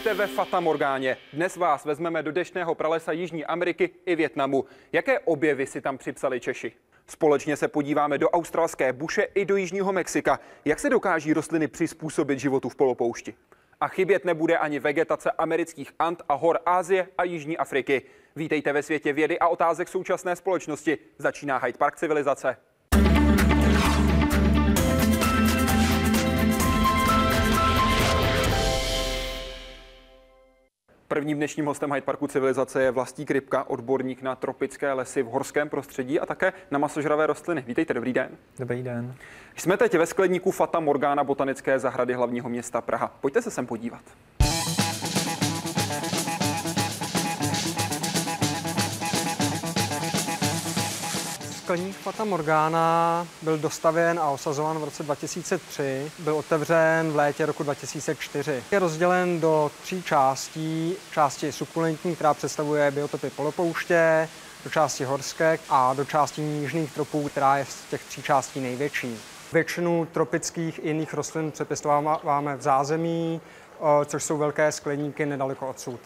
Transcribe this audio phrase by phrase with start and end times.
[0.00, 1.16] Vítejte ve Fata Morgáně.
[1.32, 4.64] Dnes vás vezmeme do deštného pralesa Jižní Ameriky i Větnamu.
[4.92, 6.72] Jaké objevy si tam připsali Češi?
[7.06, 10.40] Společně se podíváme do australské buše i do Jižního Mexika.
[10.64, 13.34] Jak se dokáží rostliny přizpůsobit životu v polopoušti?
[13.80, 18.02] A chybět nebude ani vegetace amerických Ant a hor Ázie a Jižní Afriky.
[18.36, 20.98] Vítejte ve světě vědy a otázek současné společnosti.
[21.18, 22.56] Začíná Hyde Park civilizace.
[31.10, 35.68] Prvním dnešním hostem Hyde Parku civilizace je Vlastík Rybka, odborník na tropické lesy v horském
[35.68, 37.64] prostředí a také na masožravé rostliny.
[37.66, 38.28] Vítejte, dobrý den.
[38.58, 39.14] Dobrý den.
[39.56, 43.14] Jsme teď ve skleníku Fata Morgana botanické zahrady hlavního města Praha.
[43.20, 44.02] Pojďte se sem podívat.
[51.70, 56.12] Skleník Fata Morgana byl dostavěn a osazovan v roce 2003.
[56.18, 58.62] Byl otevřen v létě roku 2004.
[58.70, 60.96] Je rozdělen do tří částí.
[61.12, 64.28] Části sukulentní, která představuje biotopy polopouště,
[64.64, 69.16] do části horské a do části nížných tropů, která je z těch tří částí největší.
[69.52, 73.40] Většinu tropických i jiných rostlin přepěstováváme v zázemí,
[74.04, 76.00] což jsou velké skleníky nedaleko odsud.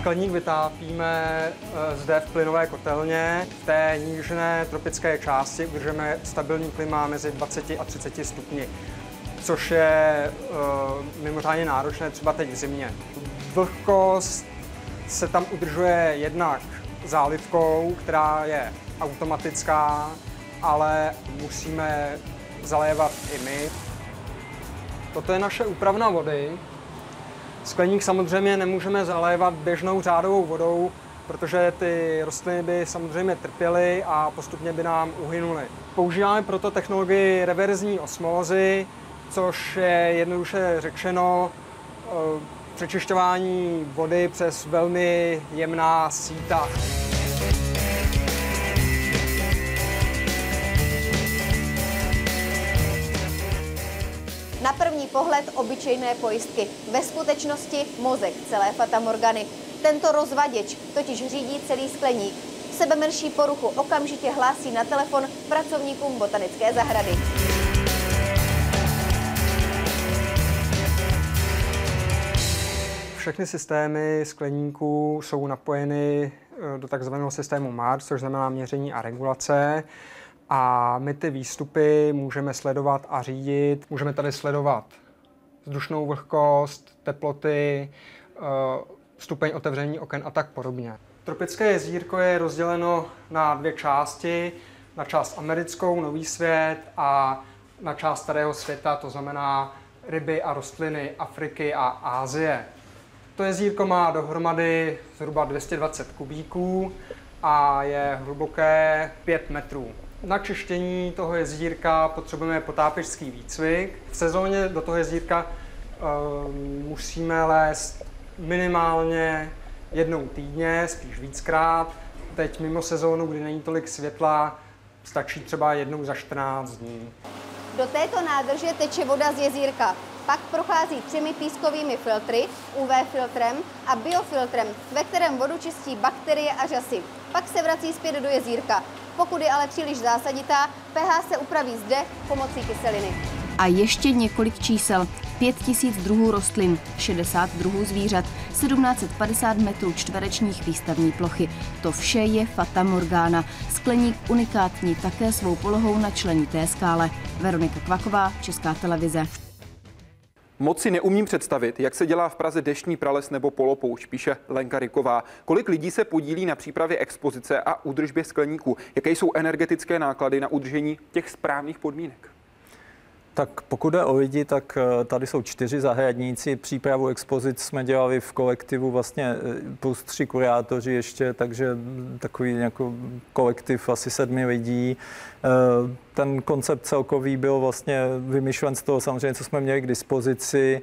[0.00, 3.46] Skleník vytápíme eh, zde v plynové kotelně.
[3.62, 8.68] V té nížné tropické části udržeme stabilní klima mezi 20 a 30 stupni,
[9.42, 12.92] což je uh, mimořádně náročné třeba teď v zimě.
[13.54, 14.46] Vlhkost
[15.08, 16.60] se tam udržuje jednak
[17.04, 20.10] zálivkou, která je automatická,
[20.62, 22.18] ale musíme
[22.62, 23.70] zalévat i my.
[25.12, 26.58] Toto je naše úpravna vody,
[27.64, 30.90] Skleník samozřejmě nemůžeme zalévat běžnou řádovou vodou,
[31.26, 35.62] protože ty rostliny by samozřejmě trpěly a postupně by nám uhynuly.
[35.94, 38.86] Používáme proto technologii reverzní osmózy,
[39.30, 41.50] což je jednoduše řečeno
[42.06, 42.10] eh,
[42.74, 46.68] přečišťování vody přes velmi jemná síta.
[55.12, 56.66] Pohled obyčejné pojistky.
[56.92, 59.46] Ve skutečnosti mozek celé Fata Morgany.
[59.82, 62.34] Tento rozvaděč totiž řídí celý skleník.
[62.72, 67.10] Sebemenší poruchu okamžitě hlásí na telefon pracovníkům botanické zahrady.
[73.16, 76.32] Všechny systémy skleníků jsou napojeny
[76.74, 79.84] eh, do takzvaného systému MARS, což znamená měření a regulace
[80.50, 83.86] a my ty výstupy můžeme sledovat a řídit.
[83.90, 84.84] Můžeme tady sledovat
[85.66, 87.90] vzdušnou vlhkost, teploty,
[88.36, 88.40] eh,
[89.18, 90.98] stupeň otevření oken a tak podobně.
[91.24, 94.52] Tropické jezírko je rozděleno na dvě části.
[94.96, 97.42] Na část americkou, Nový svět a
[97.80, 99.76] na část starého světa, to znamená
[100.08, 102.64] ryby a rostliny Afriky a Ázie.
[103.36, 106.92] To jezírko má dohromady zhruba 220 kubíků
[107.42, 109.92] a je hluboké 5 metrů.
[110.22, 114.02] Na čištění toho jezírka potřebujeme potápěčský výcvik.
[114.10, 116.54] V sezóně do toho jezírka uh,
[116.88, 118.04] musíme lézt
[118.38, 119.52] minimálně
[119.92, 121.92] jednou týdně, spíš víckrát.
[122.36, 124.58] Teď mimo sezónu, kdy není tolik světla,
[125.04, 127.12] stačí třeba jednou za 14 dní.
[127.76, 129.96] Do této nádrže teče voda z jezírka.
[130.26, 136.66] Pak prochází třemi pískovými filtry, UV filtrem a biofiltrem, ve kterém vodu čistí bakterie a
[136.66, 137.02] řasy.
[137.32, 138.84] Pak se vrací zpět do jezírka.
[139.16, 141.96] Pokud je ale příliš zásaditá, pH se upraví zde
[142.28, 143.14] pomocí kyseliny.
[143.58, 145.08] A ještě několik čísel.
[145.38, 151.50] 5000 druhů rostlin, 60 druhů zvířat, 1750 metrů čtverečních výstavní plochy.
[151.82, 153.44] To vše je Fata Morgana.
[153.74, 157.10] Skleník unikátní také svou polohou na členité skále.
[157.40, 159.49] Veronika Kvaková, Česká televize.
[160.62, 164.78] Moc si neumím představit, jak se dělá v Praze deštní prales nebo polopoušť, píše Lenka
[164.78, 165.24] Riková.
[165.44, 168.76] Kolik lidí se podílí na přípravě expozice a údržbě skleníků?
[168.94, 172.30] Jaké jsou energetické náklady na udržení těch správných podmínek?
[173.34, 176.56] Tak pokud jde o lidi, tak eh, tady jsou čtyři zahradníci.
[176.56, 181.76] Přípravu expozic jsme dělali v kolektivu vlastně eh, plus tři kurátoři ještě, takže
[182.18, 182.94] takový jako
[183.32, 184.96] kolektiv asi sedmi lidí.
[184.96, 185.48] Eh,
[186.14, 190.82] ten koncept celkový byl vlastně vymyšlen z toho samozřejmě, co jsme měli k dispozici.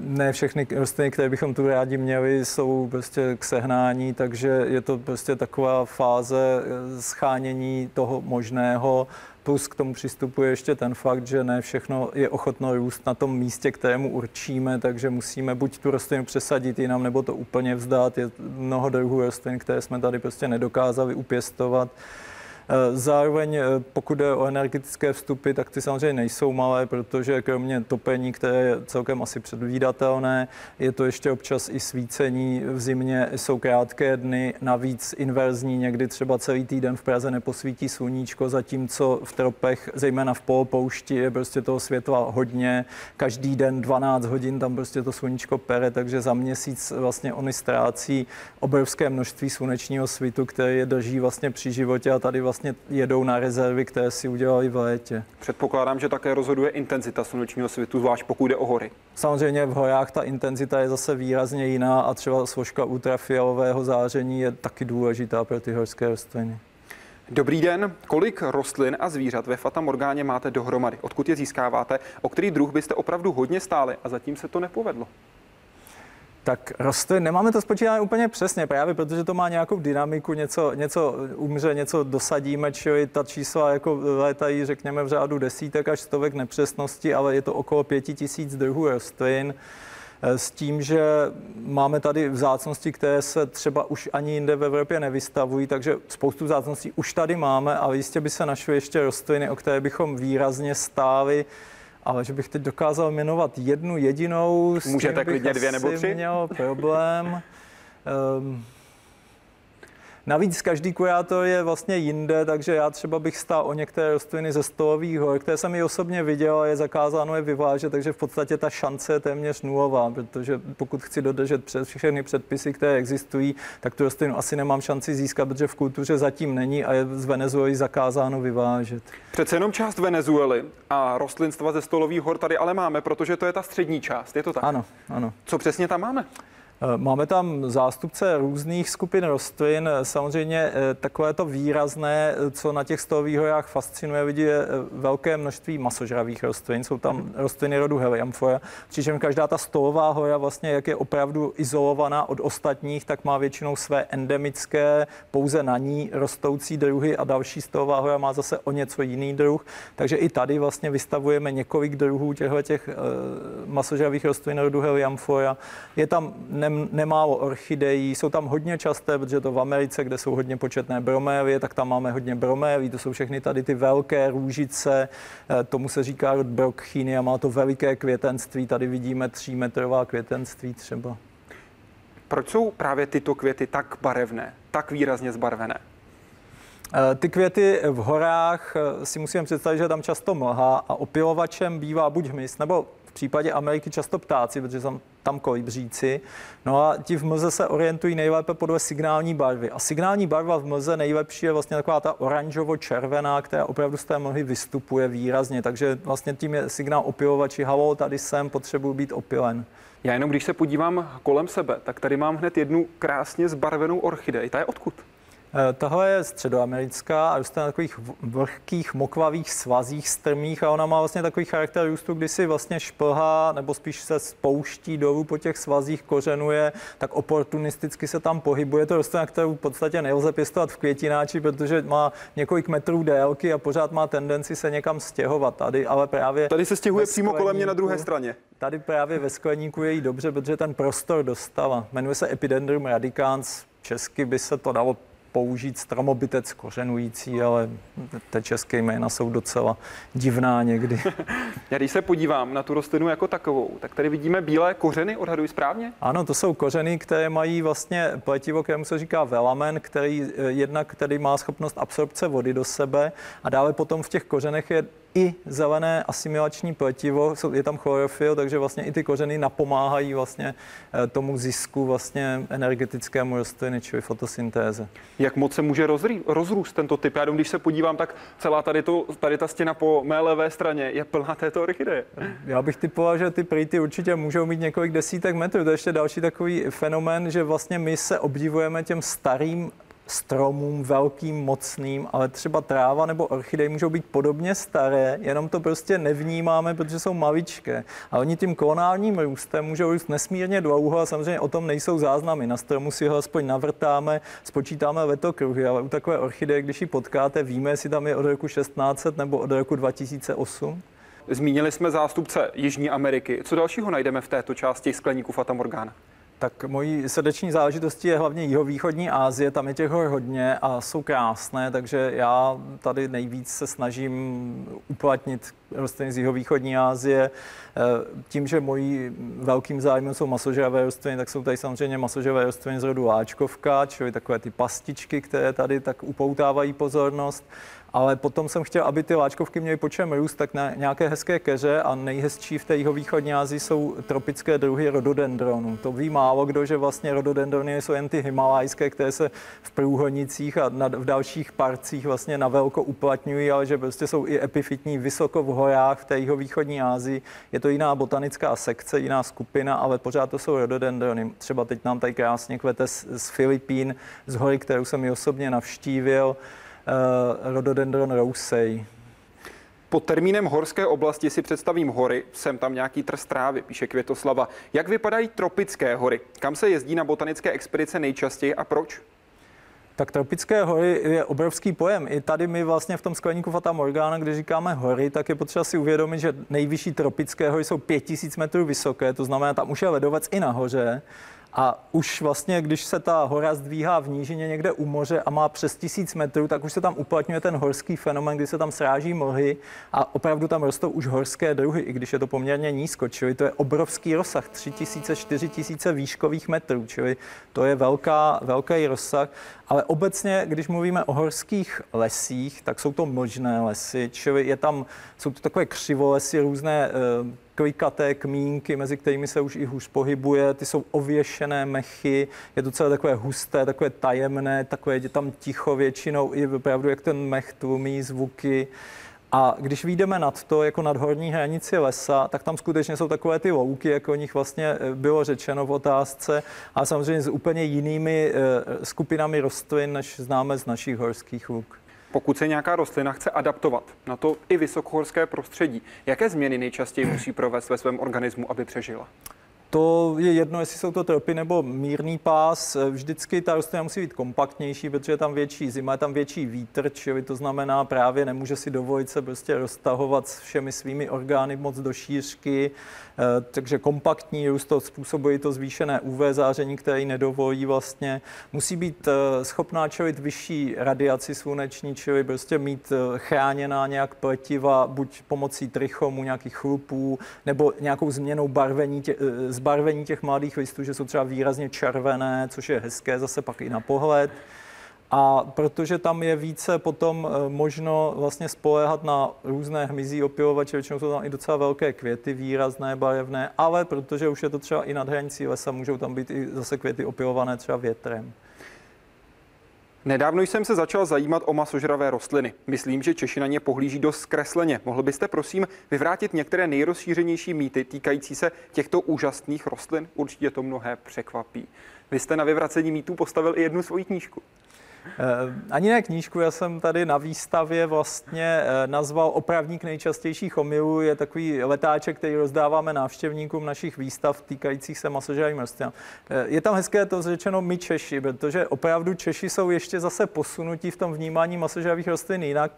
[0.00, 4.98] Ne všechny rostliny, které bychom tu rádi měli, jsou prostě k sehnání, takže je to
[4.98, 6.62] prostě taková fáze
[7.00, 9.06] schánění toho možného
[9.46, 13.38] Plus k tomu přistupuje ještě ten fakt, že ne všechno je ochotno růst na tom
[13.38, 18.18] místě, kterému určíme, takže musíme buď tu rostlinu přesadit jinam, nebo to úplně vzdát.
[18.18, 21.88] Je mnoho druhů rostlin, které jsme tady prostě nedokázali upěstovat.
[22.68, 27.80] Eh, Zároveň, eh, pokud jde o energetické vstupy, tak ty samozřejmě nejsou malé, protože kromě
[27.80, 30.48] topení, které je celkem asi předvídatelné,
[30.78, 32.60] je to ještě občas i svícení.
[32.64, 38.48] V zimě, jsou krátké dny, navíc inverzní, někdy třeba celý týden v Praze neposvítí sluníčko,
[38.48, 42.84] zatímco v tropech, zejména v polopoušti, je prostě toho světla hodně,
[43.16, 48.26] každý den 12 hodin tam prostě to sluníčko pere, takže za měsíc vlastně oni ztrácí
[48.60, 52.55] obrovské množství slunečního svitu, které je drží vlastně při životě a tady vlastně
[52.90, 55.24] jedou na rezervy, které si udělali v létě.
[55.40, 58.90] Předpokládám, že také rozhoduje intenzita slunečního svitu, zvlášť pokud jde o hory.
[59.14, 64.52] Samozřejmě v horách ta intenzita je zase výrazně jiná a třeba složka ultrafialového záření je
[64.52, 66.58] taky důležitá pro ty horské rostliny.
[67.30, 67.92] Dobrý den.
[68.06, 70.98] Kolik rostlin a zvířat ve Fata Morgáně máte dohromady?
[71.00, 71.98] Odkud je získáváte?
[72.22, 75.08] O který druh byste opravdu hodně stáli a zatím se to nepovedlo?
[76.46, 81.14] Tak rostlin, nemáme to spočítané úplně přesně, právě protože to má nějakou dynamiku, něco, něco
[81.36, 87.14] umře, něco dosadíme, čili ta čísla jako létají, řekněme, v řádu desítek až stovek nepřesností,
[87.14, 89.54] ale je to okolo pěti tisíc druhů rostlin.
[90.22, 91.02] eh, S tím, že
[91.56, 96.92] máme tady vzácnosti, které se třeba už ani jinde v Evropě nevystavují, takže spoustu vzácností
[96.96, 101.44] už tady máme, ale jistě by se našly ještě rostliny, o které bychom výrazně stáli.
[102.06, 105.92] Ale že bych teď dokázal jmenovat jednu jedinou, s Můžete tím bych klidně dvě nebo
[105.92, 106.14] tři?
[106.14, 107.42] měl problém.
[108.38, 108.64] Um,
[110.28, 114.62] Navíc každý kurátor je vlastně jinde, takže já třeba bych stál o některé rostliny ze
[114.62, 118.56] stolových hor, které jsem i osobně viděl a je zakázáno je vyvážet, takže v podstatě
[118.56, 123.94] ta šance je téměř nulová, protože pokud chci dodržet před všechny předpisy, které existují, tak
[123.94, 127.76] tu rostlinu asi nemám šanci získat, protože v kultuře zatím není a je z Venezuely
[127.76, 129.02] zakázáno vyvážet.
[129.32, 133.52] Přece jenom část Venezuely a rostlinstva ze stolových hor tady ale máme, protože to je
[133.52, 134.36] ta střední část.
[134.36, 134.64] Je to tak?
[134.64, 135.32] Ano, ano.
[135.44, 136.24] Co přesně tam máme?
[136.80, 139.90] Eh, Máme tam zástupce různých skupin rostlin.
[140.02, 144.66] Samozřejmě eh, takové to výrazné, eh, co na těch stolových horách fascinuje lidi, je eh,
[144.92, 146.84] velké množství masožravých rostlin.
[146.84, 152.28] Jsou tam rostliny rodu Helianthora, přičemž každá ta stolová hora vlastně, jak je opravdu izolovaná
[152.28, 158.00] od ostatních, tak má většinou své endemické, pouze na ní rostoucí druhy a další stolová
[158.00, 159.66] hora má zase o něco jiný druh.
[159.94, 162.88] Takže i tady vlastně vystavujeme několik druhů těchto těch
[163.66, 165.56] masožravých rostlin rodu Helianthora.
[165.96, 170.34] Je tam ne, nemálo orchidejí, jsou tam hodně časté, protože to v Americe, kde jsou
[170.34, 175.08] hodně početné bromélie, tak tam máme hodně bromélií, to jsou všechny tady ty velké růžice,
[175.50, 180.74] eh, tomu se říká rod brocchyny a má to veliké květenství, tady vidíme třímetrová květenství
[180.74, 181.16] třeba.
[182.28, 185.78] Proč jsou právě tyto květy tak barevné, tak výrazně zbarvené?
[186.94, 191.78] Eh, Ty květy v horách eh, si musíme představit, že tam často mlha a opilovačem
[191.78, 192.86] bývá buď hmyz, nebo
[193.16, 196.20] případě Ameriky často ptáci, protože tam, tam kolibříci.
[196.66, 199.70] No a ti v mlze se orientují nejlépe podle signální barvy.
[199.70, 204.18] A signální barva v mlze nejlepší je vlastně taková ta oranžovo-červená, která opravdu z té
[204.18, 205.62] mlhy vystupuje výrazně.
[205.62, 209.64] Takže vlastně tím je signál opilovači, halo, tady jsem, potřebuji být opilen.
[210.04, 214.50] Já jenom když se podívám kolem sebe, tak tady mám hned jednu krásně zbarvenou orchidej.
[214.50, 214.94] Ta je odkud?
[215.54, 220.98] Eh, Tahle je středoamerická a roste na takových vlhkých, mokvavých svazích strmých a ona má
[220.98, 225.58] vlastně takový charakter růstu, kdy si vlastně šplhá nebo spíš se spouští dolů po těch
[225.58, 228.86] svazích, kořenuje, tak oportunisticky se tam pohybuje.
[228.86, 233.58] To rostlina, kterou v podstatě nelze pěstovat v květináči, protože má několik metrů délky a
[233.58, 235.56] pořád má tendenci se někam stěhovat.
[235.56, 238.36] Tady ale právě Tady se stěhuje přímo kolem mě na druhé straně.
[238.58, 241.86] Tady právě ve skleníku je jí dobře, protože ten prostor dostala.
[241.92, 243.64] Jmenuje se Epidendrum radicans.
[243.82, 244.96] Česky by se to dalo
[245.36, 247.68] použít stromobytec kořenující, ale
[248.30, 249.76] ty české jména jsou docela
[250.14, 251.02] divná někdy.
[251.70, 255.48] Já když se podívám na tu rostlinu jako takovou, tak tady vidíme bílé kořeny, odhaduji
[255.48, 255.92] správně?
[256.00, 260.88] Ano, to jsou kořeny, které mají vlastně pletivo, kterému se říká velamen, který eh, jednak
[260.88, 263.12] který má schopnost absorpce vody do sebe
[263.44, 264.84] a dále potom v těch kořenech je
[265.16, 270.54] i zelené asimilační pletivo, je tam chlorofil, takže vlastně i ty kořeny napomáhají vlastně
[270.94, 274.88] eh, tomu zisku vlastně energetickému rostliny, čili fotosyntéze.
[275.18, 277.16] Jak moc se může rozrý, rozrůst tento typ?
[277.16, 280.50] Já jenom, když se podívám, tak celá tady, to, tady ta stěna po mé levé
[280.50, 282.04] straně je plná této orchideje.
[282.46, 285.64] Já bych typoval, že ty prýty určitě můžou mít několik desítek metrů.
[285.64, 289.72] To je ještě další takový fenomén, že vlastně my se obdivujeme těm starým
[290.06, 295.98] stromům, velkým, mocným, ale třeba tráva nebo orchidej můžou být podobně staré, jenom to prostě
[295.98, 297.84] nevnímáme, protože jsou maličké.
[298.10, 302.46] A oni tím klonálním růstem můžou růst nesmírně dlouho a samozřejmě o tom nejsou záznamy.
[302.46, 307.42] Na stromu si ho aspoň navrtáme, spočítáme letokruhy, ale u takové orchideje, když ji potkáte,
[307.42, 310.82] víme, jestli tam je od roku 1600 nebo od roku 2008.
[311.28, 313.40] Zmínili jsme zástupce Jižní Ameriky.
[313.44, 315.92] Co dalšího najdeme v této části skleníku Fata Morgana?
[316.38, 321.02] Tak mojí srdeční záležitostí je hlavně jihovýchodní Asie, tam je těch hor hodně a jsou
[321.02, 327.30] krásné, takže já tady nejvíc se snažím uplatnit rostliny z jihovýchodní Asie.
[327.76, 327.80] Eh,
[328.28, 332.84] tím, že mojí velkým zájmem jsou masožravé rostliny, tak jsou tady samozřejmě masožravé rostliny z
[332.84, 337.44] rodu láčkovka, čili takové ty pastičky, které tady tak upoutávají pozornost
[337.96, 341.38] ale potom jsem chtěl, aby ty láčkovky měly po čem růst, tak na nějaké hezké
[341.38, 345.76] keře a nejhezčí v té jihovýchodní Asii jsou tropické druhy rododendronů.
[345.76, 349.30] To ví málo kdo, že vlastně rododendrony jsou jen ty himalajské, které se
[349.62, 354.42] v průhodnicích a v dalších parcích vlastně na velko uplatňují, ale že prostě jsou i
[354.42, 357.22] epifitní vysoko v horách v té jihovýchodní Asii.
[357.52, 361.30] Je to jiná botanická sekce, jiná skupina, ale pořád to jsou rododendrony.
[361.38, 363.94] Třeba teď nám tady krásně kvete z, z Filipín,
[364.26, 366.36] z hory, kterou jsem i osobně navštívil.
[366.86, 368.86] Eh, rhododendron rousej.
[369.88, 374.48] Pod termínem horské oblasti si představím hory, jsem tam nějaký trst trávy, píše Květoslava.
[374.72, 376.20] Jak vypadají tropické hory?
[376.40, 379.00] Kam se jezdí na botanické expedice nejčastěji a proč?
[379.96, 382.06] Tak tropické hory je obrovský pojem.
[382.10, 385.64] I tady my vlastně v tom skleníku Fata Morgana, když říkáme hory, tak je potřeba
[385.64, 389.88] si uvědomit, že nejvyšší tropické hory jsou 5000 metrů vysoké, to znamená, tam už je
[389.88, 391.02] ledovec i nahoře.
[391.58, 395.48] A už vlastně, když se ta hora zdvíhá v nížině někde u moře a má
[395.48, 399.14] přes tisíc metrů, tak už se tam uplatňuje ten horský fenomen, kdy se tam sráží
[399.14, 399.56] mlhy
[399.92, 403.08] a opravdu tam rostou už horské druhy, i když je to poměrně nízko.
[403.08, 407.16] Čili to je obrovský rozsah, 3000, 4000 výškových metrů, čili
[407.52, 409.28] to je velká, velký rozsah.
[409.68, 414.86] Ale obecně, když mluvíme o horských lesích, tak jsou to mlžné lesy, čili je tam,
[415.18, 420.54] jsou to takové křivolesy, různé eh, klikaté kmínky, mezi kterými se už i hůř pohybuje,
[420.54, 425.76] ty jsou ověšené mechy, je to celé takové husté, takové tajemné, takové je tam ticho
[425.76, 428.68] většinou, i opravdu jak ten mech tlumí zvuky.
[429.32, 433.38] A když vyjdeme nad to, jako nad horní hranici lesa, tak tam skutečně jsou takové
[433.38, 436.42] ty louky, jako o nich vlastně eh, bylo řečeno v otázce,
[436.74, 441.78] a samozřejmě s úplně jinými eh, skupinami rostlin, než známe z našich horských luk.
[442.12, 447.32] Pokud se nějaká rostlina chce adaptovat na to i vysokohorské prostředí, jaké změny nejčastěji musí
[447.32, 449.08] provést ve svém organismu, aby přežila?
[449.76, 452.76] To je jedno, jestli jsou to tropy nebo mírný pás.
[452.90, 456.90] Vždycky ta rostlina musí být kompaktnější, protože je tam větší zima, je tam větší vítr,
[456.94, 461.76] čili to znamená právě nemůže si dovolit se prostě roztahovat s všemi svými orgány moc
[461.76, 462.70] do šířky.
[463.18, 468.20] Eh, takže kompaktní růst to způsobuje to zvýšené UV záření, které ji nedovolí vlastně.
[468.52, 474.86] Musí být eh, schopná čelit vyšší radiaci sluneční, čili prostě mít eh, chráněná nějak pletiva,
[474.86, 479.16] buď pomocí trichomu, nějakých chlupů, nebo nějakou změnou barvení, tě,
[479.66, 483.70] zbarvení těch mladých listů, že jsou třeba výrazně červené, což je hezké zase pak i
[483.70, 484.30] na pohled.
[485.10, 490.98] A protože tam je více potom eh, možno vlastně spoléhat na různé hmyzí opilovače, většinou
[490.98, 494.94] jsou tam i docela velké květy, výrazné, barevné, ale protože už je to třeba i
[494.94, 498.32] nad hranicí lesa, můžou tam být i zase květy opilované třeba větrem.
[500.06, 502.54] Nedávno jsem se začal zajímat o masožravé rostliny.
[502.66, 504.80] Myslím, že Češi na ně pohlíží dost zkresleně.
[504.84, 510.08] Mohl byste prosím vyvrátit některé nejrozšířenější mýty týkající se těchto úžasných rostlin?
[510.14, 511.68] Určitě to mnohé překvapí.
[512.10, 514.42] Vy jste na vyvracení mýtů postavil i jednu svoji knížku.
[515.18, 521.00] Eh, ani ne knížku, já jsem tady na výstavě vlastně eh, nazval opravník nejčastějších omylů.
[521.00, 525.92] Je takový letáček, který rozdáváme návštěvníkům našich výstav týkajících se masožravým rostlinám.
[526.30, 530.90] Eh, je tam hezké to řečeno my Češi, protože opravdu Češi jsou ještě zase posunutí
[530.90, 532.72] v tom vnímání masožravých rostlin jinak.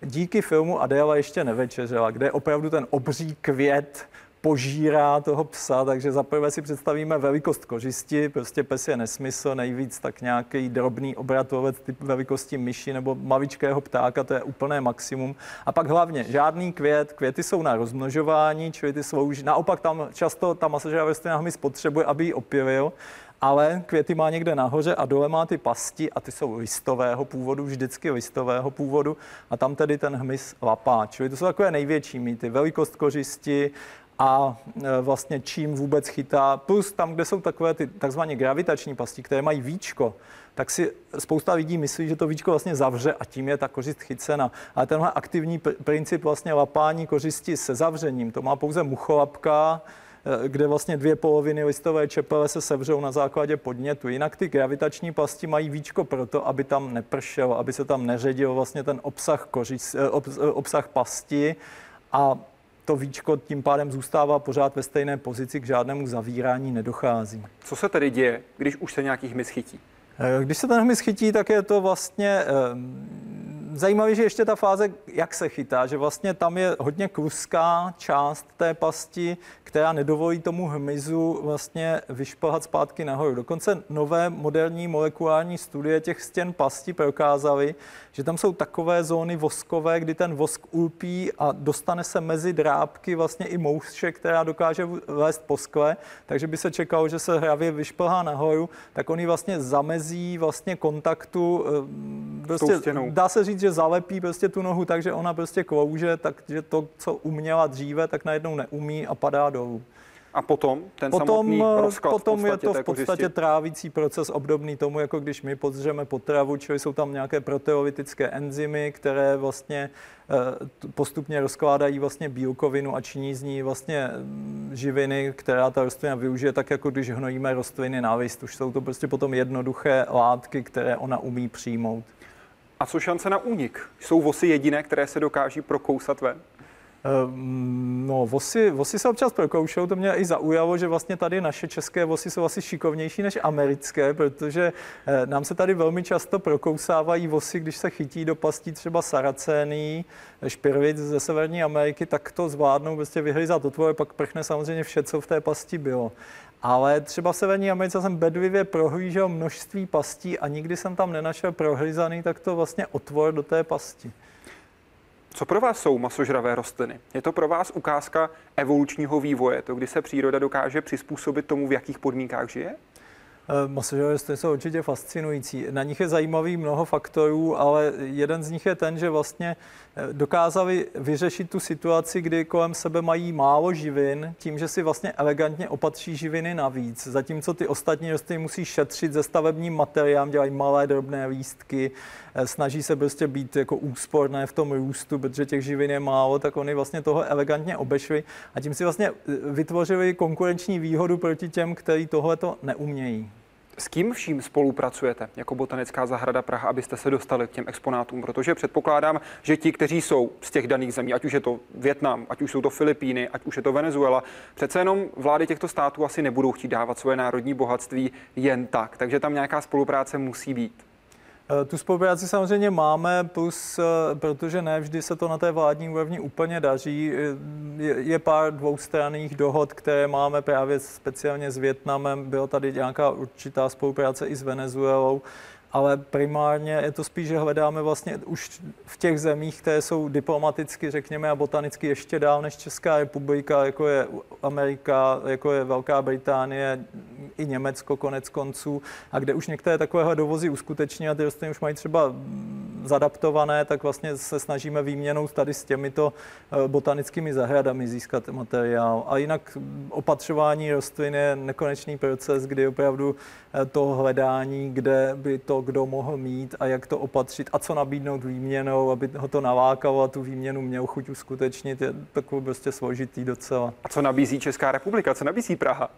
[0.00, 4.08] Díky filmu Adéla ještě nevečeřela, kde je opravdu ten obří květ
[4.44, 10.20] požírá toho psa, takže zaprvé si představíme velikost kořisti, prostě pes je nesmysl, nejvíc tak
[10.20, 15.34] nějaký drobný obratovec typ velikosti myši nebo mavičkého ptáka, to je úplné maximum.
[15.66, 20.54] A pak hlavně žádný květ, květy jsou na rozmnožování, čili ty slouží, naopak tam často
[20.54, 22.92] ta masažová rostlina hmyz potřebuje, aby ji opilil,
[23.40, 27.64] ale květy má někde nahoře a dole má ty pasti a ty jsou listového původu,
[27.64, 29.16] vždycky listového původu
[29.50, 31.06] a tam tedy ten hmyz lapá.
[31.06, 32.50] Čili to jsou takové největší mýty.
[32.50, 33.70] Velikost kořisti,
[34.18, 36.56] a e, vlastně čím vůbec chytá.
[36.56, 40.14] Plus tam, kde jsou takové ty takzvané gravitační pasti, které mají víčko,
[40.54, 44.02] tak si spousta lidí myslí, že to víčko vlastně zavře a tím je ta kořist
[44.02, 44.52] chycena.
[44.74, 49.80] Ale tenhle aktivní princip vlastně lapání kořisti se zavřením, to má pouze mucholapka,
[50.44, 54.08] e, kde vlastně dvě poloviny listové čepele se sevřou na základě podnětu.
[54.08, 58.82] Jinak ty gravitační pasti mají víčko proto, aby tam nepršelo, aby se tam neředil vlastně
[58.82, 60.08] ten obsah, kořist, e,
[60.50, 61.56] obsah pasti
[62.12, 62.38] a
[62.84, 67.44] to víčko tím pádem zůstává pořád ve stejné pozici, k žádnému zavírání nedochází.
[67.64, 69.80] Co se tedy děje, když už se nějaký hmyz chytí?
[70.18, 72.46] Eh, když se ten hmyz chytí, tak je to vlastně eh,
[73.74, 78.46] zajímavé, že ještě ta fáze, jak se chytá, že vlastně tam je hodně kluská část
[78.56, 83.34] té pasti, která nedovolí tomu hmyzu vlastně vyšplhat zpátky nahoru.
[83.34, 87.74] Dokonce nové moderní molekulární studie těch stěn pasti prokázaly,
[88.14, 93.14] že tam jsou takové zóny voskové, kdy ten vosk ulpí a dostane se mezi drábky
[93.14, 97.72] vlastně i mouše, která dokáže vést po skle, takže by se čekalo, že se hravě
[97.72, 104.20] vyšplhá nahoru, tak oni vlastně zamezí vlastně kontaktu, eh, prostě dá se říct, že zalepí
[104.20, 108.56] prostě tu nohu tak, že ona prostě klouže, takže to, co uměla dříve, tak najednou
[108.56, 109.82] neumí a padá dolů.
[110.34, 114.30] A potom ten potom, samotný eh, rozklad Potom v je to v podstatě trávící proces
[114.30, 119.90] obdobný tomu, jako když my podřeme potravu, čili jsou tam nějaké proteolytické enzymy, které vlastně
[120.30, 120.34] eh,
[120.94, 126.52] postupně rozkládají vlastně bílkovinu a činí z ní vlastně mm, živiny, která ta rostlina využije,
[126.52, 128.42] tak jako když hnojíme rostliny na list.
[128.42, 132.04] Už jsou to prostě potom jednoduché látky, které ona umí přijmout.
[132.80, 133.80] A co šance na únik?
[134.00, 136.36] Jsou vosy jediné, které se dokáží prokousat ven?
[137.06, 141.68] Ehm, no, vosy, vosy se občas prokoušou, to mě i zaujalo, že vlastně tady naše
[141.68, 144.72] české vosy jsou asi šikovnější než americké, protože
[145.06, 150.04] eh, nám se tady velmi často prokousávají vosy, když se chytí do pastí třeba saracény,
[150.48, 155.20] špirvic ze Severní Ameriky, tak to zvládnou prostě vyhryzat otvor, pak prchne samozřejmě vše, co
[155.20, 156.12] v té pasti bylo.
[156.62, 161.52] Ale třeba v Severní Americe jsem bedlivě prohlížel množství pastí a nikdy jsem tam nenašel
[161.52, 164.12] prohryzaný tak to vlastně otvor do té pasti.
[165.36, 167.00] Co pro vás jsou masožravé rostliny?
[167.14, 171.72] Je to pro vás ukázka evolučního vývoje, to kdy se příroda dokáže přizpůsobit tomu, v
[171.72, 172.74] jakých podmínkách žije?
[173.48, 175.66] Eh, masožravé rostliny jsou určitě fascinující.
[175.70, 179.56] Na nich je zajímavý mnoho faktorů, ale jeden z nich je ten, že vlastně
[179.96, 185.12] eh, dokázali vyřešit tu situaci, kdy kolem sebe mají málo živin, tím, že si vlastně
[185.12, 187.06] elegantně opatří živiny navíc.
[187.06, 191.90] Zatímco ty ostatní rostliny musí šetřit ze stavebním materiálem, dělají malé drobné lístky,
[192.44, 196.56] snaží se prostě být jako úsporné v tom růstu, protože těch živin je málo, tak
[196.56, 198.24] oni vlastně toho elegantně obešli
[198.54, 199.10] a tím si vlastně
[199.50, 203.30] vytvořili konkurenční výhodu proti těm, kteří tohle to neumějí.
[203.78, 208.22] S kým vším spolupracujete jako Botanická zahrada Praha, abyste se dostali k těm exponátům?
[208.22, 212.26] Protože předpokládám, že ti, kteří jsou z těch daných zemí, ať už je to Větnam,
[212.28, 216.04] ať už jsou to Filipíny, ať už je to Venezuela, přece jenom vlády těchto států
[216.04, 218.96] asi nebudou chtít dávat svoje národní bohatství jen tak.
[218.96, 220.93] Takže tam nějaká spolupráce musí být.
[221.50, 225.88] Eh, tu spolupráci samozřejmě máme, plus, eh, protože ne vždy se to na té vládní
[225.88, 227.12] úrovni úplně daří.
[227.14, 227.36] Eh,
[227.82, 232.30] je, je pár dvoustranných dohod, které máme právě speciálně s Větnamem.
[232.30, 235.22] Byla tady nějaká určitá spolupráce i s Venezuelou
[235.74, 240.90] ale primárně je to spíš, že hledáme vlastně už v těch zemích, které jsou diplomaticky,
[240.90, 244.06] řekněme, a botanicky ještě dál než Česká republika, jako je
[244.42, 246.84] Amerika, jako je Velká Británie,
[247.38, 248.82] i Německo konec konců,
[249.12, 252.14] a kde už některé takovéhle dovozy uskuteční a ty rostliny už mají třeba
[252.84, 256.12] zadaptované, tak vlastně se snažíme výměnou tady s těmito
[256.52, 259.04] eh, botanickými zahradami získat materiál.
[259.06, 259.58] A jinak
[259.90, 263.16] opatřování rostlin je nekonečný proces, kdy opravdu
[263.54, 267.74] eh, to hledání, kde by to kdo mohl mít a jak to opatřit a co
[267.74, 272.72] nabídnout výměnou, aby ho to nalákalo a tu výměnu měl chuť uskutečnit, je takový prostě
[272.72, 273.72] složitý docela.
[273.84, 275.90] A co nabízí Česká republika, co nabízí Praha?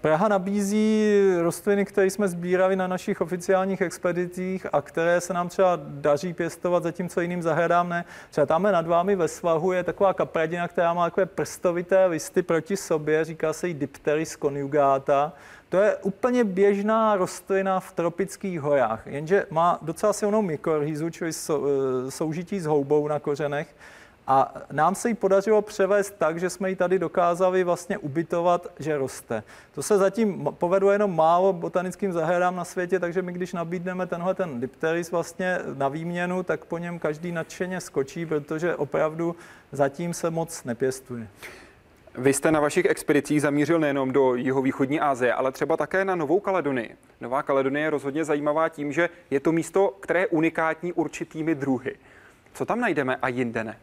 [0.00, 5.78] Praha nabízí rostliny, které jsme sbírali na našich oficiálních expedicích a které se nám třeba
[5.82, 8.04] daří pěstovat, zatímco jiným zahradám ne.
[8.30, 12.76] Třeba tam nad vámi ve svahu je taková kapradina, která má takové prstovité listy proti
[12.76, 15.32] sobě, říká se jí Dipteris conjugata.
[15.68, 22.10] To je úplně běžná rostlina v tropických horách, jenže má docela silnou mykorhizu, čili e,
[22.10, 23.74] soužití s houbou na kořenech.
[24.28, 28.98] A nám se ji podařilo převést tak, že jsme ji tady dokázali vlastně ubytovat, že
[28.98, 29.42] roste.
[29.74, 34.34] To se zatím povedlo jenom málo botanickým zahradám na světě, takže my když nabídneme tenhle
[34.34, 39.36] ten dipteris vlastně na výměnu, tak po něm každý nadšeně skočí, protože opravdu
[39.72, 41.28] zatím se moc nepěstuje.
[42.18, 46.40] Vy jste na vašich expedicích zamířil nejenom do jihovýchodní Asie, ale třeba také na Novou
[46.40, 46.96] Kaledonii.
[47.20, 51.96] Nová Kaledonie je rozhodně zajímavá tím, že je to místo, které je unikátní určitými druhy.
[52.52, 53.78] Co tam najdeme a jinde ne?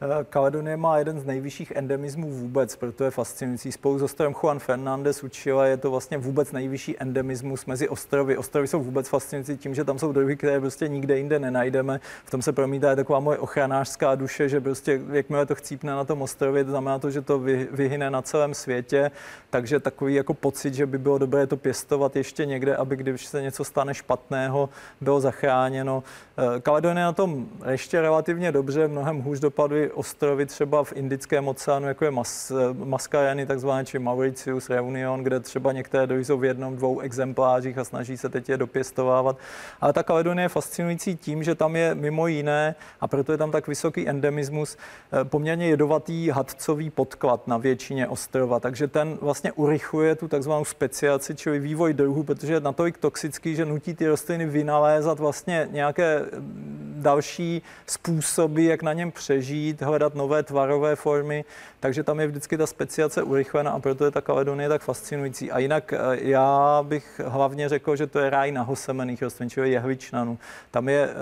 [0.00, 3.72] Eh, Kaledonie má jeden z nejvyšších endemismů vůbec, proto je fascinující.
[3.72, 8.36] Spolu s ostrovem Juan Fernández u Chile je to vlastně vůbec nejvyšší endemismus mezi ostrovy.
[8.36, 12.00] Ostrovy jsou vůbec fascinující tím, že tam jsou druhy, které prostě nikde jinde nenajdeme.
[12.24, 16.22] V tom se promítá taková moje ochranářská duše, že prostě jakmile to chcípne na tom
[16.22, 17.38] ostrově, to znamená to, že to
[17.70, 19.10] vyhyne na celém světě.
[19.50, 23.42] Takže takový jako pocit, že by bylo dobré to pěstovat ještě někde, aby když se
[23.42, 24.68] něco stane špatného,
[25.00, 26.02] bylo zachráněno.
[26.38, 31.88] Eh, Kaledonie na tom ještě relativně dobře, mnohem hůř dopadly ostrovy třeba v Indickém oceánu,
[31.88, 37.00] jako je Mas, Mascayany, takzvané, či Mauritius, Reunion, kde třeba některé jsou v jednom, dvou
[37.00, 39.36] exemplářích a snaží se teď je dopěstovávat.
[39.80, 43.50] Ale ta Kaledonie je fascinující tím, že tam je mimo jiné, a proto je tam
[43.50, 48.60] tak vysoký endemismus, eh, poměrně jedovatý hadcový podklad na většině ostrova.
[48.60, 53.64] Takže ten vlastně urychluje tu takzvanou speciaci, čili vývoj druhů, protože je natolik toxický, že
[53.64, 60.42] nutí ty rostliny vynalézat vlastně nějaké mm, další způsoby, jak na něm přežít, hledat nové
[60.42, 61.44] tvarové formy,
[61.80, 65.50] takže tam je vždycky ta speciace urychlena a proto je ta Kaledonie tak fascinující.
[65.52, 70.38] A jinak eh, já bych hlavně řekl, že to je ráj nahosemených rostlin, čili jehličnanů.
[70.70, 71.14] Tam je uh,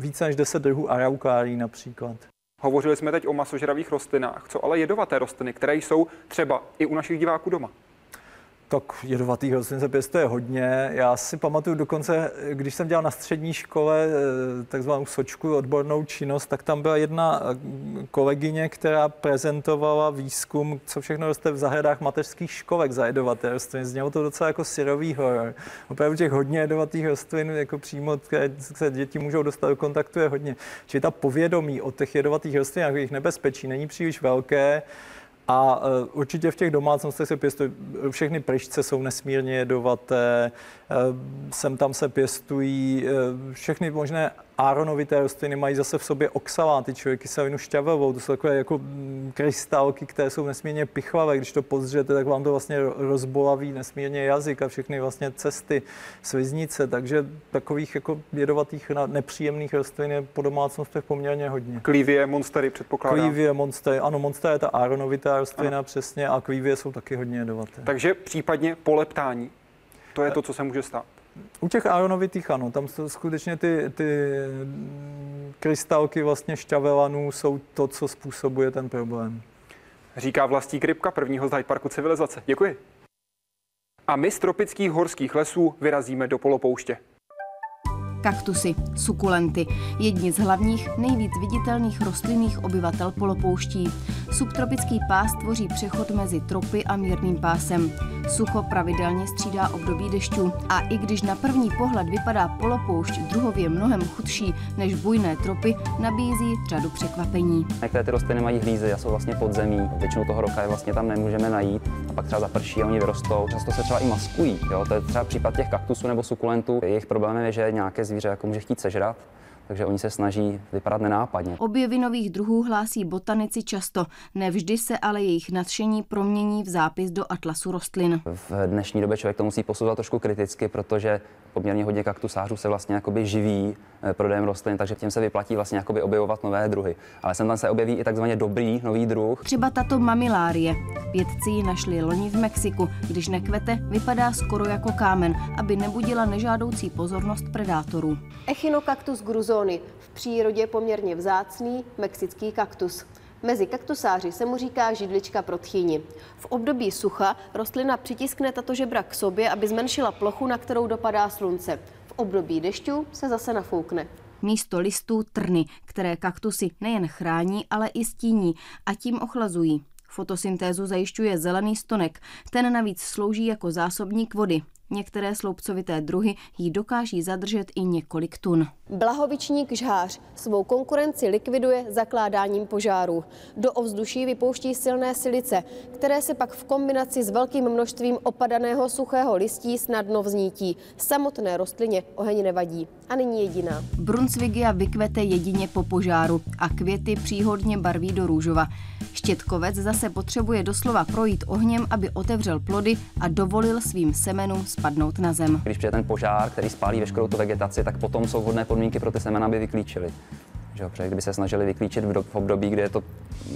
[0.00, 2.16] více než 10 druhů araukárií například.
[2.62, 4.46] Hovořili jsme teď o masožravých rostlinách.
[4.48, 7.70] Co ale jedovaté rostliny, které jsou třeba i u našich diváků doma?
[8.70, 10.90] Tak jedovatých rostlin se pěstuje hodně.
[10.92, 16.46] Já si pamatuju dokonce, když jsem dělal na střední škole eh, takzvanou sočku odbornou činnost,
[16.46, 17.56] tak tam byla jedna eh,
[18.10, 23.86] kolegyně, která prezentovala výzkum, co všechno roste v zahradách mateřských školek za jedovaté rostliny.
[23.86, 25.54] Znělo to docela jako syrový horor.
[25.88, 30.28] Opravdu těch hodně jedovatých rostlin, jako přímo, které se děti můžou dostat do kontaktu, je
[30.28, 30.56] hodně.
[30.86, 34.82] Čili ta povědomí o těch jedovatých rostlinách, jejich nebezpečí není příliš velké.
[35.50, 37.72] A e, určitě v těch domácnostech se pěstují,
[38.10, 40.52] všechny pryšce jsou nesmírně jedovaté, e,
[41.52, 43.12] sem tam se pěstují e,
[43.52, 48.12] všechny možné áronovité rostliny mají zase v sobě oxaláty, čili kyselinu šťavovou.
[48.12, 51.36] To jsou takové jako mm, krystalky, které jsou nesmírně pichlavé.
[51.36, 55.82] Když to pozřete, tak vám to vlastně rozbolaví nesmírně jazyk a všechny vlastně cesty,
[56.22, 56.86] sliznice.
[56.86, 61.80] Takže takových jako jedovatých nepříjemných rostlin je po domácnostech poměrně hodně.
[61.80, 63.20] Klívie, monstery předpokládám.
[63.20, 65.84] Klívie, monstery, ano, monster je ta áronovitá rostlina ano.
[65.84, 67.82] přesně a klívie jsou taky hodně jedovaté.
[67.84, 69.50] Takže případně poleptání.
[70.12, 71.04] To je to, co se může stát.
[71.60, 74.34] U těch ionovitých ano, tam jsou skutečně ty, ty
[75.60, 79.42] krystalky vlastně šťavelanů jsou to, co způsobuje ten problém.
[80.16, 82.42] Říká vlastní Rybka, prvního z Parku civilizace.
[82.46, 82.78] Děkuji.
[84.06, 86.96] A my z tropických horských lesů vyrazíme do polopouště.
[88.20, 89.66] Kaktusy, sukulenty,
[89.98, 93.88] jedni z hlavních, nejvíc viditelných rostlinných obyvatel polopouští.
[94.30, 97.92] Subtropický pás tvoří přechod mezi tropy a mírným pásem.
[98.28, 104.00] Sucho pravidelně střídá období dešťů a i když na první pohled vypadá polopoušť druhově mnohem
[104.00, 107.66] chudší než bujné tropy, nabízí řadu překvapení.
[107.82, 109.90] Některé ty rostliny mají hlízy a jsou vlastně pod zemí.
[109.96, 113.46] Většinu toho roka je vlastně tam nemůžeme najít a pak třeba zaprší a oni vyrostou.
[113.50, 114.58] Často se třeba i maskují.
[114.70, 114.84] Jo?
[114.88, 116.80] To je třeba případ těch kaktusů nebo sukulentů.
[116.82, 119.16] Jejich problémem je, že nějaké zvíře jako může chtít sežrat,
[119.70, 121.56] takže oni se snaží vypadat nenápadně.
[121.58, 127.24] Objevy nových druhů hlásí botanici často, nevždy se ale jejich nadšení promění v zápis do
[127.28, 128.20] atlasu rostlin.
[128.24, 131.20] V dnešní době člověk to musí posuzovat trošku kriticky, protože
[131.52, 135.78] poměrně hodně kaktusářů se vlastně jakoby živí eh, prodejem rostlin, takže těm se vyplatí vlastně
[135.78, 136.96] jakoby objevovat nové druhy.
[137.22, 139.44] Ale sem tam se objeví i takzvaně dobrý nový druh.
[139.44, 140.74] Třeba tato mamilárie.
[141.12, 142.88] Vědci ji našli loni v Mexiku.
[143.08, 148.18] Když nekvete, vypadá skoro jako kámen, aby nebudila nežádoucí pozornost predátorů.
[148.46, 149.22] Echinocactus
[149.60, 153.04] gruzony, v přírodě poměrně vzácný mexický kaktus.
[153.42, 156.02] Mezi kaktusáři se mu říká židlička pro tchýni.
[156.36, 161.28] V období sucha rostlina přitiskne tato žebra k sobě, aby zmenšila plochu, na kterou dopadá
[161.28, 161.78] slunce.
[162.06, 164.08] V období dešťů se zase nafoukne.
[164.42, 168.54] Místo listů trny, které kaktusy nejen chrání, ale i stíní
[168.86, 169.84] a tím ochlazují.
[170.08, 172.20] Fotosyntézu zajišťuje zelený stonek.
[172.50, 174.62] Ten navíc slouží jako zásobník vody.
[174.92, 178.66] Některé sloupcovité druhy jí dokáží zadržet i několik tun.
[178.90, 183.24] Blahovičník žhář svou konkurenci likviduje zakládáním požárů.
[183.56, 185.62] Do ovzduší vypouští silné silice,
[185.94, 190.76] které se pak v kombinaci s velkým množstvím opadaného suchého listí snadno vznítí.
[190.96, 192.88] Samotné rostlině oheň nevadí.
[193.08, 193.84] A není jediná.
[193.98, 198.66] Brunsvigia vykvete jedině po požáru a květy příhodně barví do růžova.
[199.20, 205.32] Štětkovec zase potřebuje doslova projít ohněm, aby otevřel plody a dovolil svým semenům spadnout na
[205.32, 205.60] zem.
[205.64, 209.12] Když přijde ten požár, který spálí veškerou tu vegetaci, tak potom jsou vhodné podmínky pro
[209.12, 210.12] ty semena, aby vyklíčily.
[210.80, 213.02] Že jo, kdyby se snažili vyklíčit v, do, v období, kdy je to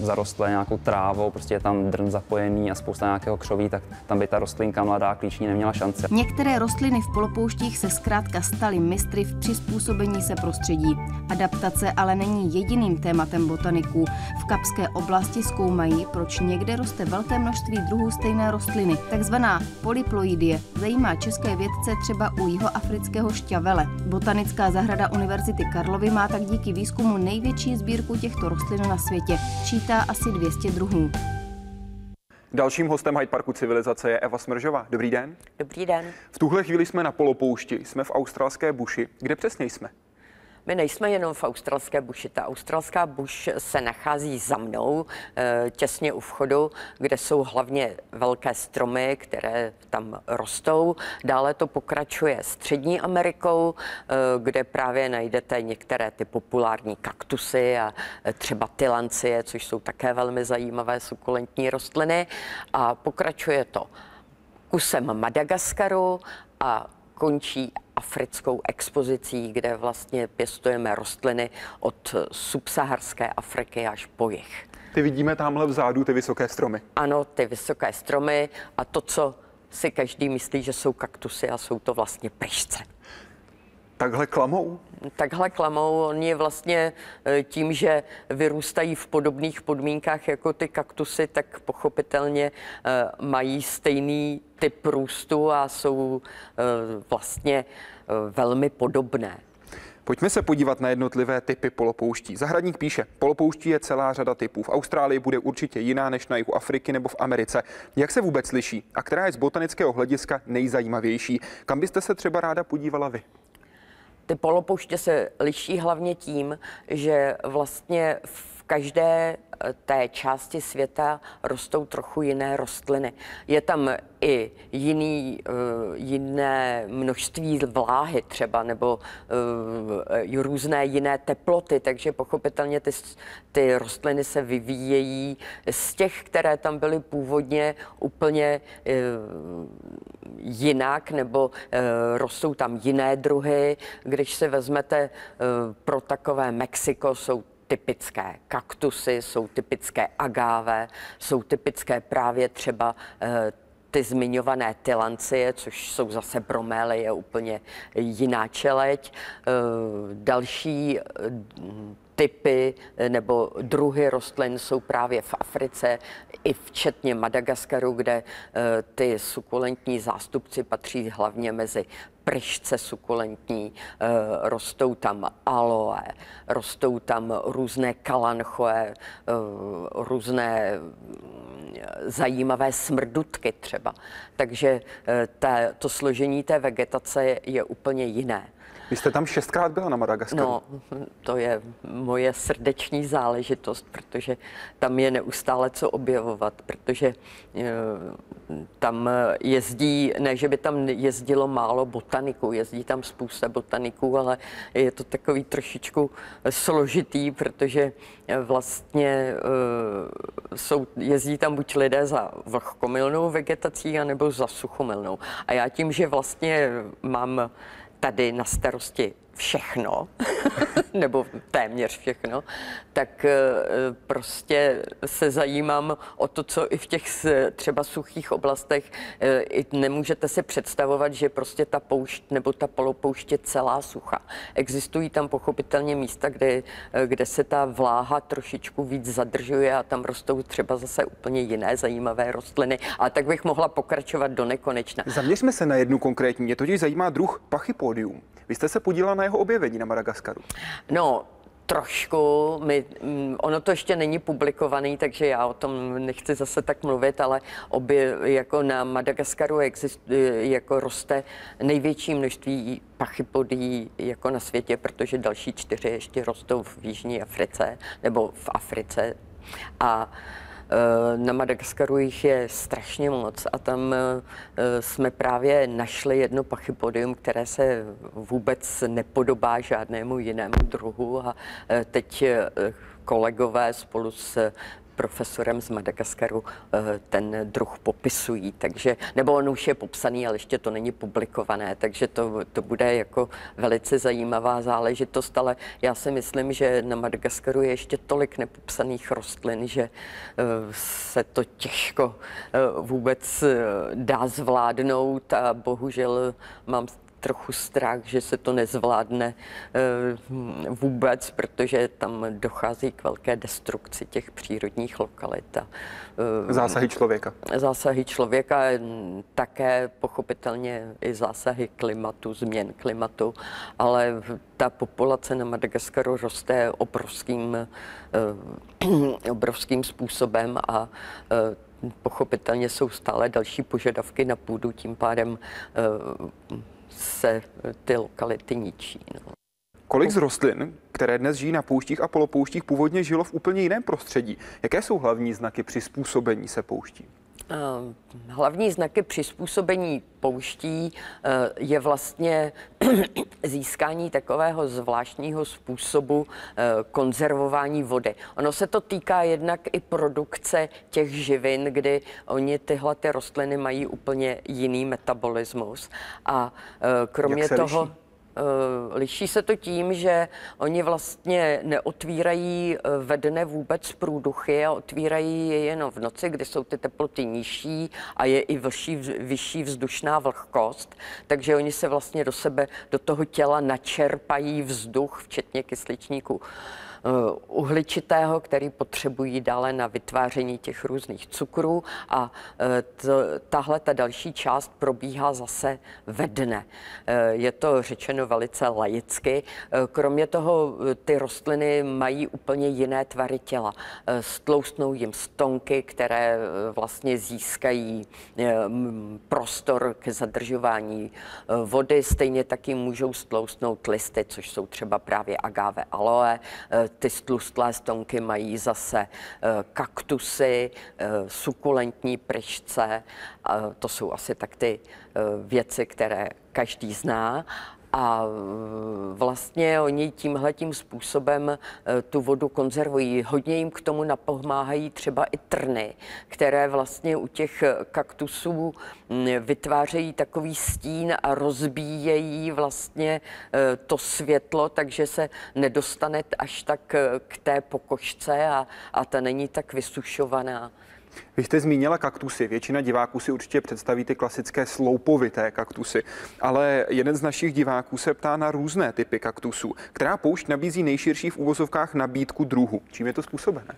[0.03, 4.27] zarostlé nějakou trávou, prostě je tam drn zapojený a spousta nějakého křoví, tak tam by
[4.27, 6.07] ta rostlinka mladá klíční neměla šance.
[6.11, 10.97] Některé rostliny v polopouštích se zkrátka staly mistry v přizpůsobení se prostředí.
[11.29, 14.05] Adaptace ale není jediným tématem botaniků.
[14.41, 18.97] V Kapské oblasti zkoumají, proč někde roste velké množství druhů stejné rostliny.
[19.11, 23.87] Takzvaná polyploidie zajímá české vědce třeba u jihoafrického šťavele.
[24.07, 29.37] Botanická zahrada Univerzity Karlovy má tak díky výzkumu největší sbírku těchto rostlin na světě.
[29.70, 31.11] Čítá asi 200 druhů.
[32.53, 34.87] Dalším hostem Hyde Parku civilizace je Eva Smržová.
[34.90, 35.37] Dobrý den.
[35.59, 36.05] Dobrý den.
[36.31, 39.09] V tuhle chvíli jsme na polopoušti, jsme v australské buši.
[39.20, 39.90] Kde přesně jsme?
[40.66, 42.29] My nejsme jenom v australské buši.
[42.29, 48.55] Ta australská buš se nachází za mnou, eh, těsně u vchodu, kde jsou hlavně velké
[48.55, 50.96] stromy, které tam rostou.
[51.24, 58.33] Dále to pokračuje střední Amerikou, eh, kde právě najdete některé ty populární kaktusy a eh,
[58.33, 62.27] třeba tylancie, což jsou také velmi zajímavé sukulentní rostliny.
[62.72, 63.87] A pokračuje to
[64.68, 66.20] kusem Madagaskaru
[66.61, 74.69] a končí africkou expozicí, kde vlastně pěstujeme rostliny od subsaharské Afriky až po jih.
[74.95, 76.81] Ty vidíme tamhle vzadu ty vysoké stromy.
[76.97, 79.35] Ano, ty vysoké stromy a to, co
[79.71, 82.94] si každý myslí, že jsou kaktusy a jsou to vlastně pryšce.
[83.97, 84.81] Takhle klamou?
[85.17, 86.03] Takhle klamou.
[86.03, 86.93] Oni vlastně
[87.25, 92.53] eh, tím, že vyrůstají v podobných podmínkách jako ty kaktusy, tak pochopitelně
[92.85, 96.23] eh, mají stejný typ růstu a jsou
[96.59, 96.63] eh,
[97.11, 97.65] vlastně
[98.31, 99.41] velmi podobné.
[100.05, 102.37] Pojďme se podívat na jednotlivé typy polopouští.
[102.37, 104.63] Zahradník píše, polopouští je celá řada typů.
[104.63, 107.63] V Austrálii bude určitě jiná než na jihu Afriky nebo v Americe.
[107.97, 111.41] Jak se vůbec liší a která je z botanického hlediska nejzajímavější?
[111.67, 113.23] Kam byste se třeba ráda podívala vy?
[114.27, 116.59] Ty polopouště se liší hlavně tím,
[116.89, 119.37] že vlastně v každé
[119.85, 123.12] té části světa rostou trochu jiné rostliny.
[123.48, 125.53] Je tam i jiný, eh,
[125.94, 132.90] jiné množství vláhy třeba, nebo uh, různé jiné teploty, takže pochopitelně ty,
[133.53, 135.37] ty rostliny se vyvíjejí
[135.70, 138.61] z těch, které tam byly původně úplně
[140.38, 141.50] jinak, nebo
[142.16, 143.77] rostou tam jiné druhy.
[144.03, 145.11] Když si vezmete
[145.85, 147.44] pro takové Mexiko, jsou
[147.75, 153.53] typické kaktusy, jsou typické agáve, jsou typické právě třeba eh,
[153.91, 157.61] ty zmiňované tylancie, což jsou zase bromély, je úplně
[157.95, 159.13] jiná čeleť.
[159.13, 159.51] Eh,
[160.15, 161.03] další eh,
[162.14, 162.74] typy
[163.09, 165.98] nebo druhy rostlin jsou právě v Africe,
[166.44, 168.22] i včetně Madagaskaru, kde
[168.94, 171.87] ty sukulentní zástupci patří hlavně mezi
[172.24, 174.07] pryšce sukulentní, eh,
[174.42, 176.05] rostou tam aloe,
[176.48, 179.33] rostou tam různé kalanchoe, eh,
[179.94, 181.74] různé mm,
[182.07, 183.94] zajímavé smrdutky třeba.
[184.37, 188.48] Takže eh, ta, to složení té vegetace je úplně jiné.
[188.90, 190.42] Vy jste tam šestkrát byla na Madagaskaru.
[190.42, 190.62] No,
[191.20, 194.37] to je moje srdeční záležitost, protože
[194.79, 197.14] tam je neustále co objevovat, protože e,
[198.79, 204.38] tam jezdí, ne, že by tam jezdilo málo botaniků, jezdí tam spousta botaniků, ale
[204.75, 206.11] je to takový trošičku
[206.51, 207.92] složitý, protože
[208.42, 215.18] vlastně e, jsou, jezdí tam buď lidé za vlhkomilnou vegetací, anebo za suchomilnou.
[215.47, 216.70] A já tím, že vlastně
[217.03, 217.51] mám
[218.05, 220.09] tady na starosti všechno,
[220.94, 222.44] nebo téměř všechno,
[222.92, 223.33] tak eh,
[224.07, 230.42] prostě se zajímám o to, co i v těch třeba suchých oblastech eh, nemůžete si
[230.42, 234.18] představovat, že prostě ta poušť nebo ta polopoušť je celá sucha.
[234.55, 240.05] Existují tam pochopitelně místa, kde, eh, kde se ta vláha trošičku víc zadržuje a tam
[240.05, 242.79] rostou třeba zase úplně jiné zajímavé rostliny.
[242.99, 245.05] A tak bych mohla pokračovat do nekonečna.
[245.07, 246.44] Zaměřme se na jednu konkrétní.
[246.44, 248.23] Mě totiž zajímá druh pachypodium.
[248.49, 250.41] Vy jste se podílela na jeho objevení na Madagaskaru.
[250.91, 251.25] No,
[251.67, 256.83] Trošku, my, mm, ono to ještě není publikovaný, takže já o tom nechci zase tak
[256.83, 261.25] mluvit, ale obě, jako na Madagaskaru existuje, jako roste
[261.63, 268.31] největší množství pachypodí jako na světě, protože další čtyři ještě rostou v Jižní Africe nebo
[268.35, 269.15] v Africe.
[269.81, 270.13] A
[271.17, 277.47] na Madagaskaru jich je strašně moc a tam eh, jsme právě našli jedno pachypodium, které
[277.47, 281.37] se vůbec nepodobá žádnému jinému druhu a
[281.69, 282.25] eh, teď
[283.05, 284.53] kolegové spolu s
[284.97, 290.59] profesorem z Madagaskaru eh, ten druh popisují, takže, nebo on už je popsaný, ale ještě
[290.59, 296.53] to není publikované, takže to, to bude jako velice zajímavá záležitost, ale já si myslím,
[296.53, 299.91] že na Madagaskaru je ještě tolik nepopsaných rostlin, že eh,
[300.73, 302.15] se to těžko
[302.53, 303.45] eh, vůbec
[303.95, 306.35] dá zvládnout a bohužel
[306.67, 306.87] mám
[307.25, 309.81] trochu strach, že se to nezvládne eh,
[310.69, 315.57] vůbec, protože tam dochází k velké destrukci těch přírodních lokalit.
[315.57, 317.35] Eh, zásahy člověka.
[317.57, 318.63] Zásahy člověka,
[319.35, 323.35] také pochopitelně i zásahy klimatu, změn klimatu,
[323.79, 324.23] ale
[324.57, 327.69] ta populace na Madagaskaru roste obrovským, eh,
[329.31, 330.89] obrovským způsobem a
[332.03, 335.39] pochopitelně jsou stále další požadavky na půdu, tím pádem
[336.97, 337.43] se
[337.85, 339.01] ty lokality ničí.
[339.15, 339.33] No.
[339.89, 343.83] Kolik z rostlin, které dnes žijí na pouštích a polopouštích, původně žilo v úplně jiném
[343.83, 344.39] prostředí?
[344.63, 347.07] Jaké jsou hlavní znaky přizpůsobení se pouští?
[347.51, 347.95] Eh,
[348.29, 350.93] hlavní znaky přizpůsobení pouští
[351.25, 352.53] eh, je vlastně
[353.43, 356.27] získání takového zvláštního způsobu
[356.57, 358.15] eh, konzervování vody.
[358.37, 363.87] Ono se to týká jednak i produkce těch živin, kdy oni tyhle ty rostliny mají
[363.87, 365.91] úplně jiný metabolismus.
[366.27, 366.53] A
[367.13, 367.83] kromě toho...
[367.83, 368.04] Liší?
[368.37, 374.73] Eh, liší se to tím, že oni vlastně neotvírají eh, ve dne vůbec průduchy a
[374.73, 379.62] otvírají je jenom v noci, kdy jsou ty teploty nižší a je i vyšší, vyšší
[379.62, 380.94] vzdušná vlhkost.
[381.27, 386.40] Takže oni se vlastně do sebe, do toho těla načerpají vzduch, včetně kysličníku
[387.47, 392.83] uhličitého, který potřebují dále na vytváření těch různých cukrů a eh,
[393.49, 396.67] tahle ta další část probíhá zase ve dne.
[397.07, 399.43] Eh, je to řečeno velice laicky.
[399.93, 403.73] Kromě toho ty rostliny mají úplně jiné tvary těla.
[404.21, 406.38] Stloustnou jim stonky, které
[406.73, 408.07] vlastně získají
[409.29, 411.12] prostor k zadržování
[411.64, 412.03] vody.
[412.03, 416.40] Stejně taky můžou stloustnout listy, což jsou třeba právě agave aloe,
[416.99, 423.03] ty stlustlé stonky mají zase eh, kaktusy, eh, sukulentní pryšce.
[423.79, 427.47] To jsou asi tak ty eh, věci, které každý zná.
[427.97, 428.25] A
[429.13, 431.59] vlastně oni tímhle tím způsobem e,
[432.03, 433.23] tu vodu konzervují.
[433.23, 435.95] Hodně jim k tomu napomáhají třeba i trny,
[436.29, 438.75] které vlastně u těch kaktusů
[439.41, 443.21] vytvářejí takový stín a rozbíjejí vlastně
[443.87, 446.81] to světlo, takže se nedostane až tak
[447.29, 450.73] k té pokožce a, a ta není tak vysušovaná.
[451.37, 452.48] Vy jste zmínila kaktusy.
[452.48, 456.03] Většina diváků si určitě představí ty klasické sloupovité kaktusy,
[456.40, 459.74] ale jeden z našich diváků se ptá na různé typy kaktusů.
[459.92, 462.83] Která poušť nabízí nejširší v úvozovkách nabídku druhu?
[462.90, 463.74] Čím je to způsobené?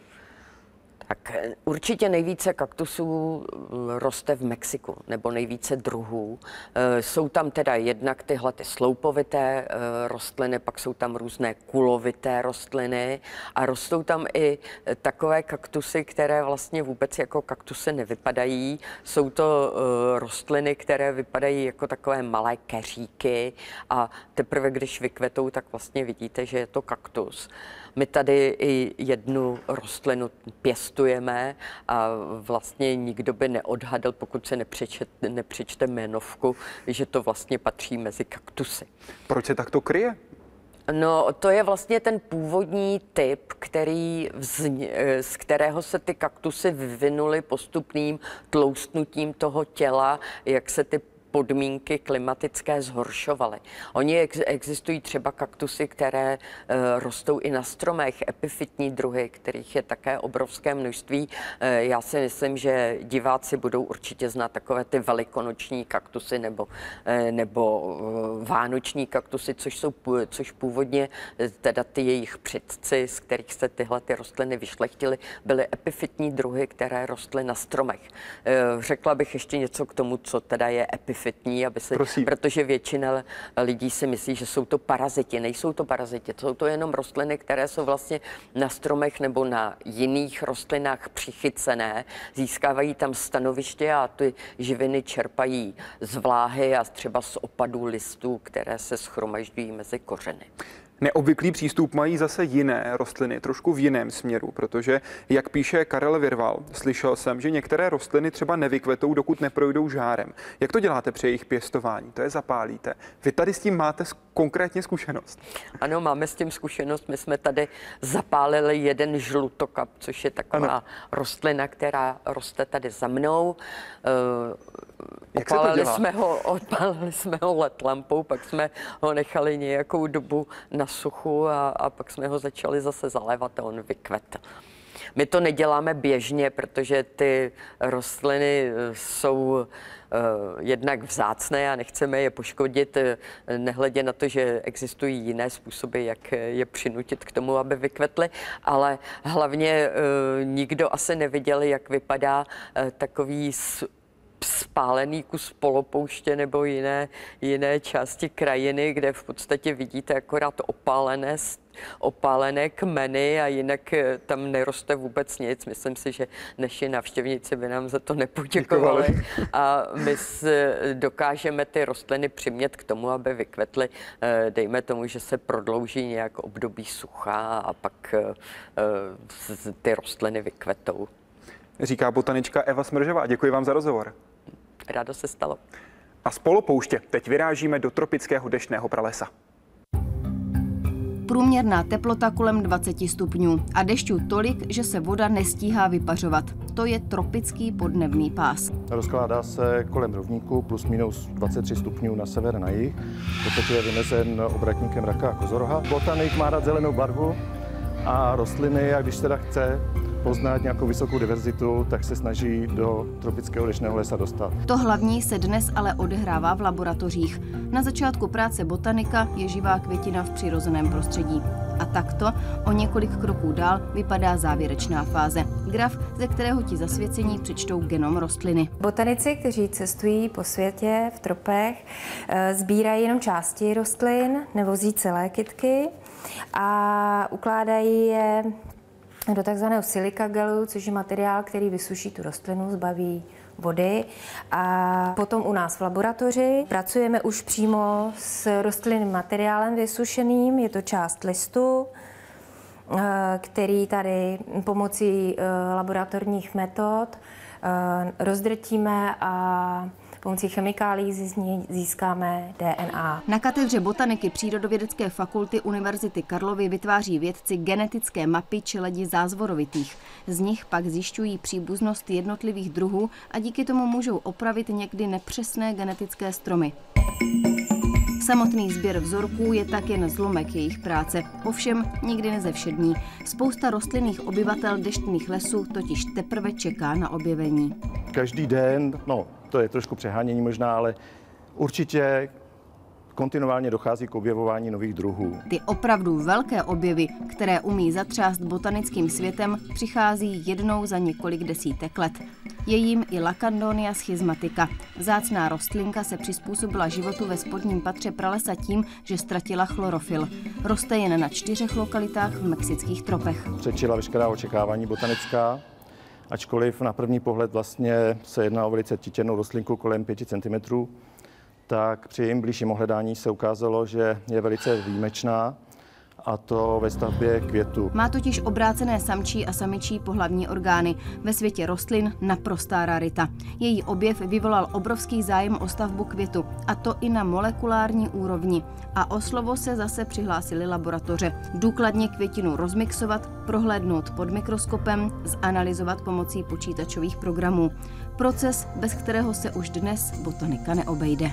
[1.09, 6.39] Tak eh, určitě nejvíce kaktusů eh, roste v Mexiku, nebo nejvíce druhů.
[6.75, 9.69] Eh, jsou tam teda jednak tyhle ty sloupovité
[10.07, 13.21] rostliny, pak jsou tam různé kulovité rostliny
[13.55, 14.59] a rostou tam i
[15.03, 18.81] takové kaktusy, které vlastně vůbec jako kaktusy nevypadají.
[19.05, 19.73] Jsou to
[20.19, 23.53] rostliny, které vypadají jako takové malé keříky
[23.91, 27.49] a teprve když vykvetou, tak vlastně vidíte, že je to kaktus.
[27.97, 30.31] My tady i jednu rostlinu
[30.63, 31.57] pěstujeme
[31.89, 32.09] a
[32.41, 36.57] vlastně nikdo by neodhadl, pokud se nepřečet, nepřečte jmenovku,
[36.87, 38.87] že to vlastně patří mezi kaktusy.
[39.27, 40.17] Proč se takto kryje?
[40.93, 47.43] No, to je vlastně ten původní typ, který vzni, z kterého se ty kaktusy vyvinuly
[47.43, 48.19] postupným
[48.51, 51.01] tloustnutím toho těla, jak se ty
[51.37, 53.59] podmínky klimatické zhoršovaly.
[53.93, 56.39] Oni ex- existují třeba kaktusy, které e,
[57.01, 61.29] rostou i na stromech, epifitní druhy, kterých je také obrovské množství.
[61.61, 66.69] E, já si myslím, že diváci budou určitě znát takové ty velikonoční kaktusy nebo,
[67.05, 67.61] e, nebo
[68.43, 69.95] vánoční kaktusy, což jsou
[70.29, 71.09] což původně
[71.61, 77.07] teda ty jejich předci, z kterých se tyhle ty rostliny vyšlechtily, byly epifitní druhy, které
[77.07, 78.01] rostly na stromech.
[78.45, 82.25] E, řekla bych ještě něco k tomu, co teda je epifitní efektní, aby se, Prosím.
[82.25, 83.25] protože většina
[83.57, 85.41] lidí si myslí, že jsou to paraziti.
[85.41, 88.21] Nejsou to paraziti, jsou to jenom rostliny, které jsou vlastně
[88.55, 96.17] na stromech nebo na jiných rostlinách přichycené, získávají tam stanoviště a ty živiny čerpají z
[96.17, 100.47] vláhy a třeba z opadů listů, které se schromažďují mezi kořeny.
[101.01, 106.63] Neobvyklý přístup mají zase jiné rostliny, trošku v jiném směru, protože, jak píše Karel Virval,
[106.73, 110.33] slyšel jsem, že některé rostliny třeba nevykvetou, dokud neprojdou žárem.
[110.61, 112.13] Jak to děláte při jejich pěstování?
[112.13, 112.95] To je zapálíte.
[113.25, 114.05] Vy tady s tím máte
[114.37, 115.41] konkrétně zkušenost?
[115.81, 117.09] Ano, máme s tím zkušenost.
[117.09, 117.69] My jsme tady
[118.01, 120.83] zapálili jeden žlutokap, což je taková ano.
[121.13, 123.57] rostlina, která roste tady za mnou.
[125.35, 125.97] Jak opálili se to dělá?
[125.97, 128.71] jsme ho, odpálili jsme ho let lampou, pak jsme
[129.01, 133.63] ho nechali nějakou dobu na suchu a, a pak jsme ho začali zase zalévat a
[133.63, 134.39] on vykvetl.
[135.15, 139.67] My to neděláme běžně, protože ty rostliny eh, jsou uh,
[140.61, 143.03] jednak vzácné a nechceme je poškodit, uh,
[143.59, 148.31] nehledě na to, že existují jiné způsoby, jak je přinutit k tomu, aby vykvetly,
[148.65, 152.47] ale hlavně uh, nikdo asi neviděl, jak vypadá
[152.99, 153.53] takový
[154.47, 157.09] spálený kus polopouště nebo jiné,
[157.41, 161.37] jiné části krajiny, kde v podstatě vidíte akorát opálené
[161.99, 165.67] opálené kmeny a jinak eh, tam neroste vůbec nic.
[165.67, 166.27] Myslím si, že
[166.59, 169.07] naši navštěvníci by nám za to nepoděkovali.
[169.53, 170.17] A my
[170.93, 173.89] dokážeme ty rostliny přimět k tomu, aby vykvetly,
[174.21, 178.35] eh, dejme tomu, že se prodlouží nějak období sucha a pak eh,
[179.83, 181.09] ty rostliny vykvetou.
[181.81, 183.27] Říká botanička Eva Smržová.
[183.27, 184.15] Děkuji vám za rozhovor.
[184.89, 185.59] Rádo se stalo.
[186.25, 189.29] A z polopouště teď vyrážíme do tropického deštného pralesa.
[191.29, 196.45] Průměrná teplota kolem 20 stupňů a dešťů tolik, že se voda nestíhá vypařovat.
[196.75, 198.73] To je tropický podnebný pás.
[198.91, 202.95] Rozkládá se kolem rovníku plus minus 23 stupňů na sever na jih.
[203.45, 205.83] Podstatě je vymezen obratníkem raka a kozoroha.
[205.91, 207.37] Botanik má rád zelenou barvu
[208.05, 209.81] a rostliny, a když teda chce,
[210.27, 214.53] poznat nějakou vysokou diverzitu, tak se snaží do tropického lešného lesa dostat.
[214.67, 217.41] To hlavní se dnes ale odehrává v laboratořích.
[217.71, 221.43] Na začátku práce botanika je živá květina v přirozeném prostředí.
[221.79, 222.33] A takto
[222.67, 225.45] o několik kroků dál vypadá závěrečná fáze.
[225.71, 228.69] Graf, ze kterého ti zasvěcení přečtou genom rostliny.
[228.81, 231.87] Botanici, kteří cestují po světě v tropech,
[232.29, 235.89] eh, sbírají jenom části rostlin, nevozí celé kytky
[236.53, 238.43] a ukládají je
[239.35, 243.25] do takzvaného silika gelu, což je materiál, který vysuší tu rostlinu, zbaví
[243.59, 244.05] vody.
[244.51, 250.83] A potom u nás v laboratoři pracujeme už přímo s rostlinným materiálem vysušeným, je to
[250.83, 251.87] část listu,
[252.97, 259.89] eh, který tady pomocí eh, laboratorních metod eh, rozdrtíme a
[260.27, 263.23] Pomocí chemikálí z ní získáme DNA.
[263.29, 269.97] Na katedře botaniky Přírodovědecké fakulty Univerzity Karlovy vytváří vědci genetické mapy čeledi zázvorovitých.
[270.27, 276.33] Z nich pak zjišťují příbuznost jednotlivých druhů a díky tomu můžou opravit někdy nepřesné genetické
[276.33, 276.73] stromy.
[278.27, 282.95] Samotný sběr vzorků je tak jen zlomek jejich práce, ovšem nikdy nezevšední.
[283.25, 287.75] Spousta rostlinných obyvatel deštných lesů totiž teprve čeká na objevení.
[288.13, 289.27] Každý den, no
[289.57, 290.95] to je trošku přehánění možná, ale
[291.55, 292.29] určitě
[293.15, 295.39] kontinuálně dochází k objevování nových druhů.
[295.51, 302.13] Ty opravdu velké objevy, které umí zatřást botanickým světem, přichází jednou za několik desítek let.
[302.67, 304.69] Je jim i Lacandonia schizmatica.
[304.97, 310.29] Vzácná rostlinka se přizpůsobila životu ve spodním patře pralesa tím, že ztratila chlorofil.
[310.65, 313.49] Roste jen na čtyřech lokalitách v mexických tropech.
[313.59, 315.61] Přečila veškerá očekávání botanická,
[316.31, 320.87] ačkoliv na první pohled vlastně se jedná o velice titěnou rostlinku kolem 5 cm,
[321.67, 325.55] tak při jejím blížším ohledání se ukázalo, že je velice výjimečná
[326.27, 327.91] a to ve stavbě květu.
[327.95, 330.95] Má totiž obrácené samčí a samičí pohlavní orgány.
[331.25, 333.29] Ve světě rostlin naprostá rarita.
[333.61, 338.63] Její objev vyvolal obrovský zájem o stavbu květu, a to i na molekulární úrovni.
[338.95, 341.33] A o slovo se zase přihlásili laboratoře.
[341.55, 347.71] Důkladně květinu rozmixovat, prohlédnout pod mikroskopem, zanalizovat pomocí počítačových programů.
[348.17, 351.31] Proces, bez kterého se už dnes botanika neobejde.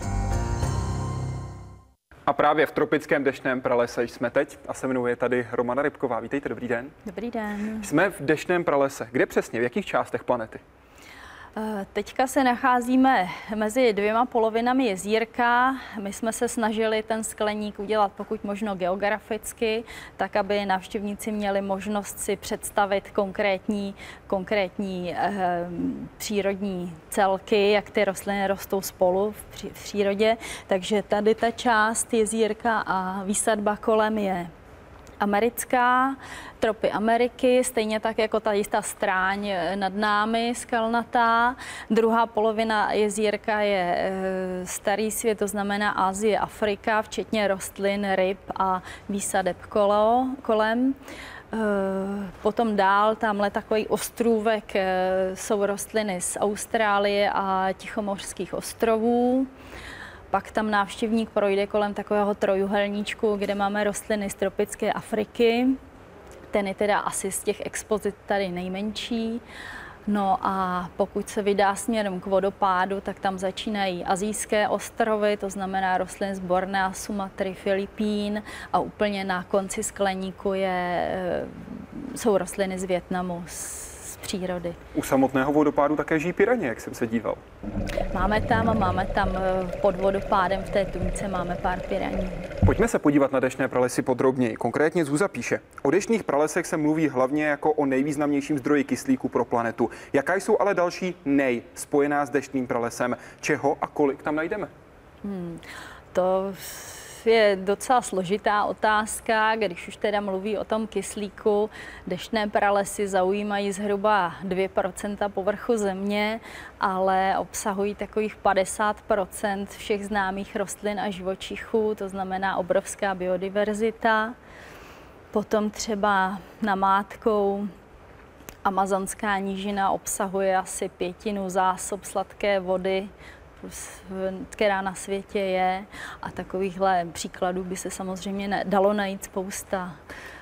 [2.28, 6.20] A právě v tropickém deštném pralese jsme teď a se mnou je tady Romana Rybková.
[6.20, 6.90] Vítejte, dobrý den.
[7.06, 7.84] Dobrý den.
[7.84, 9.08] Jsme v deštném pralese.
[9.12, 10.60] Kde přesně, v jakých částech planety?
[11.93, 15.76] Teďka se nacházíme mezi dvěma polovinami jezírka.
[16.01, 19.84] My jsme se snažili ten skleník udělat pokud možno geograficky,
[20.18, 23.95] tak aby návštěvníci měli možnost si představit konkrétní,
[24.28, 25.68] konkrétní eh,
[26.18, 30.38] přírodní celky, jak ty rostliny rostou spolu v, pří, v přírodě.
[30.68, 34.47] Takže tady ta část jezírka a výsadba kolem je
[35.20, 36.16] americká,
[36.59, 41.55] tropy Ameriky, stejně tak jako ta jistá stráň nad námi skalnatá.
[41.89, 44.11] Druhá polovina jezírka je e,
[44.66, 50.95] starý svět, to znamená Asie, Afrika, včetně rostlin, ryb a výsadeb kolo, kolem.
[51.53, 51.57] E,
[52.41, 54.86] potom dál, tamhle takový ostrůvek e,
[55.34, 59.47] jsou rostliny z Austrálie a Tichomořských ostrovů.
[60.34, 65.68] Pak tam návštěvník projde kolem takového trojuhelníčku, kde máme rostliny z tropické Afriky.
[66.52, 69.42] Ten je teda asi z těch expozit tady nejmenší.
[70.08, 75.98] No a pokud se vydá směrem k vodopádu, tak tam začínají azijské ostrovy, to znamená
[75.98, 81.46] rostlin z Bornea, Sumatry, Filipín a úplně na konci skleníku je, eh,
[82.16, 83.93] jsou rostliny z Větnamu, z
[84.24, 84.76] přírody.
[84.94, 87.36] U samotného vodopádu také žijí piraně, jak jsem se díval.
[88.14, 92.32] Máme tam, máme tam eh, pod vodopádem v té tůňce máme pár piraní.
[92.66, 94.56] Pojďme se podívat na deštné pralesy podrobněji.
[94.56, 99.46] Konkrétně Zuza píše, o deštných pralesech se mluví hlavně jako o nejvýznamnějším zdroji kyslíku pro
[99.46, 99.90] planetu.
[100.14, 103.18] Jaká jsou ale další nej spojená s deštným pralesem?
[103.42, 104.68] Čeho a kolik tam najdeme?
[105.24, 105.60] Hmm,
[106.14, 106.54] to
[107.28, 111.70] je docela složitá otázka, když už teda mluví o tom kyslíku.
[112.08, 116.40] Deštné pralesy zaujímají zhruba 2% povrchu země,
[116.80, 124.34] ale obsahují takových 50% všech známých rostlin a živočichů, to znamená obrovská biodiverzita.
[125.32, 127.68] Potom třeba namátkou
[128.66, 133.10] Amazonská nížina obsahuje asi pětinu zásob sladké vody,
[134.49, 135.86] která na světě je.
[136.22, 139.95] A takovýchhle příkladů by se samozřejmě dalo najít spousta.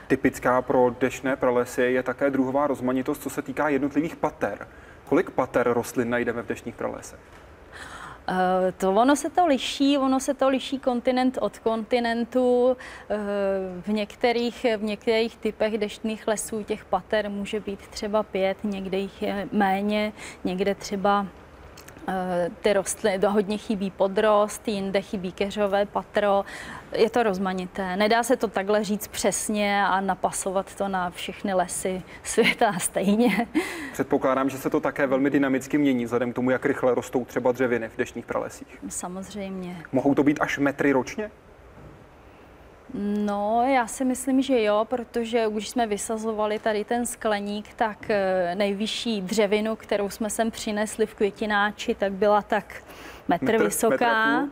[0.07, 4.67] Typická pro dešné pralesy je také druhová rozmanitost, co se týká jednotlivých pater.
[5.05, 7.19] Kolik pater rostlin najdeme v dešních pralesech?
[8.27, 12.77] Eh, to ono se to liší, ono se to liší kontinent od kontinentu.
[13.09, 13.17] Eh,
[13.81, 19.21] v některých, v některých typech deštných lesů těch pater může být třeba pět, někde jich
[19.21, 20.13] je méně,
[20.43, 21.27] někde třeba
[22.61, 26.45] ty rostliny, hodně chybí podrost, jinde chybí keřové patro.
[26.95, 27.95] Je to rozmanité.
[27.95, 33.47] Nedá se to takhle říct přesně a napasovat to na všechny lesy světa stejně.
[33.93, 37.51] Předpokládám, že se to také velmi dynamicky mění, vzhledem k tomu, jak rychle rostou třeba
[37.51, 38.79] dřeviny v deštních pralesích.
[38.89, 39.77] Samozřejmě.
[39.91, 41.31] Mohou to být až metry ročně?
[42.93, 48.55] No, já si myslím, že jo, protože už jsme vysazovali tady ten skleník, tak eh,
[48.55, 52.83] nejvyšší dřevinu, kterou jsme sem přinesli v květináči, tak byla tak
[53.27, 54.41] metr, metr vysoká.
[54.41, 54.51] Metr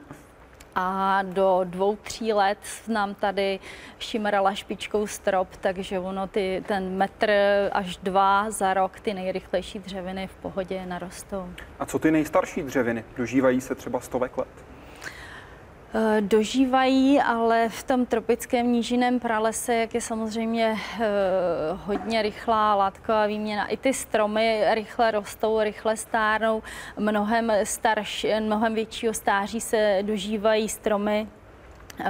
[0.76, 3.60] a do dvou, tří let nám tady
[4.00, 7.32] šimrala špičkou strop, takže ono ty, ten metr
[7.72, 11.50] až dva za rok ty nejrychlejší dřeviny v pohodě narostou.
[11.80, 13.04] A co ty nejstarší dřeviny?
[13.18, 14.68] Dožívají se třeba stovek let?
[15.94, 21.08] Eh, dožívají, ale v tom tropickém nížiném pralese, jak je samozřejmě eh,
[21.86, 26.64] hodně rychlá látková výměna, i ty stromy rychle rostou, rychle stárnou,
[26.98, 31.28] mnohem, starší, mnohem většího stáří se dožívají stromy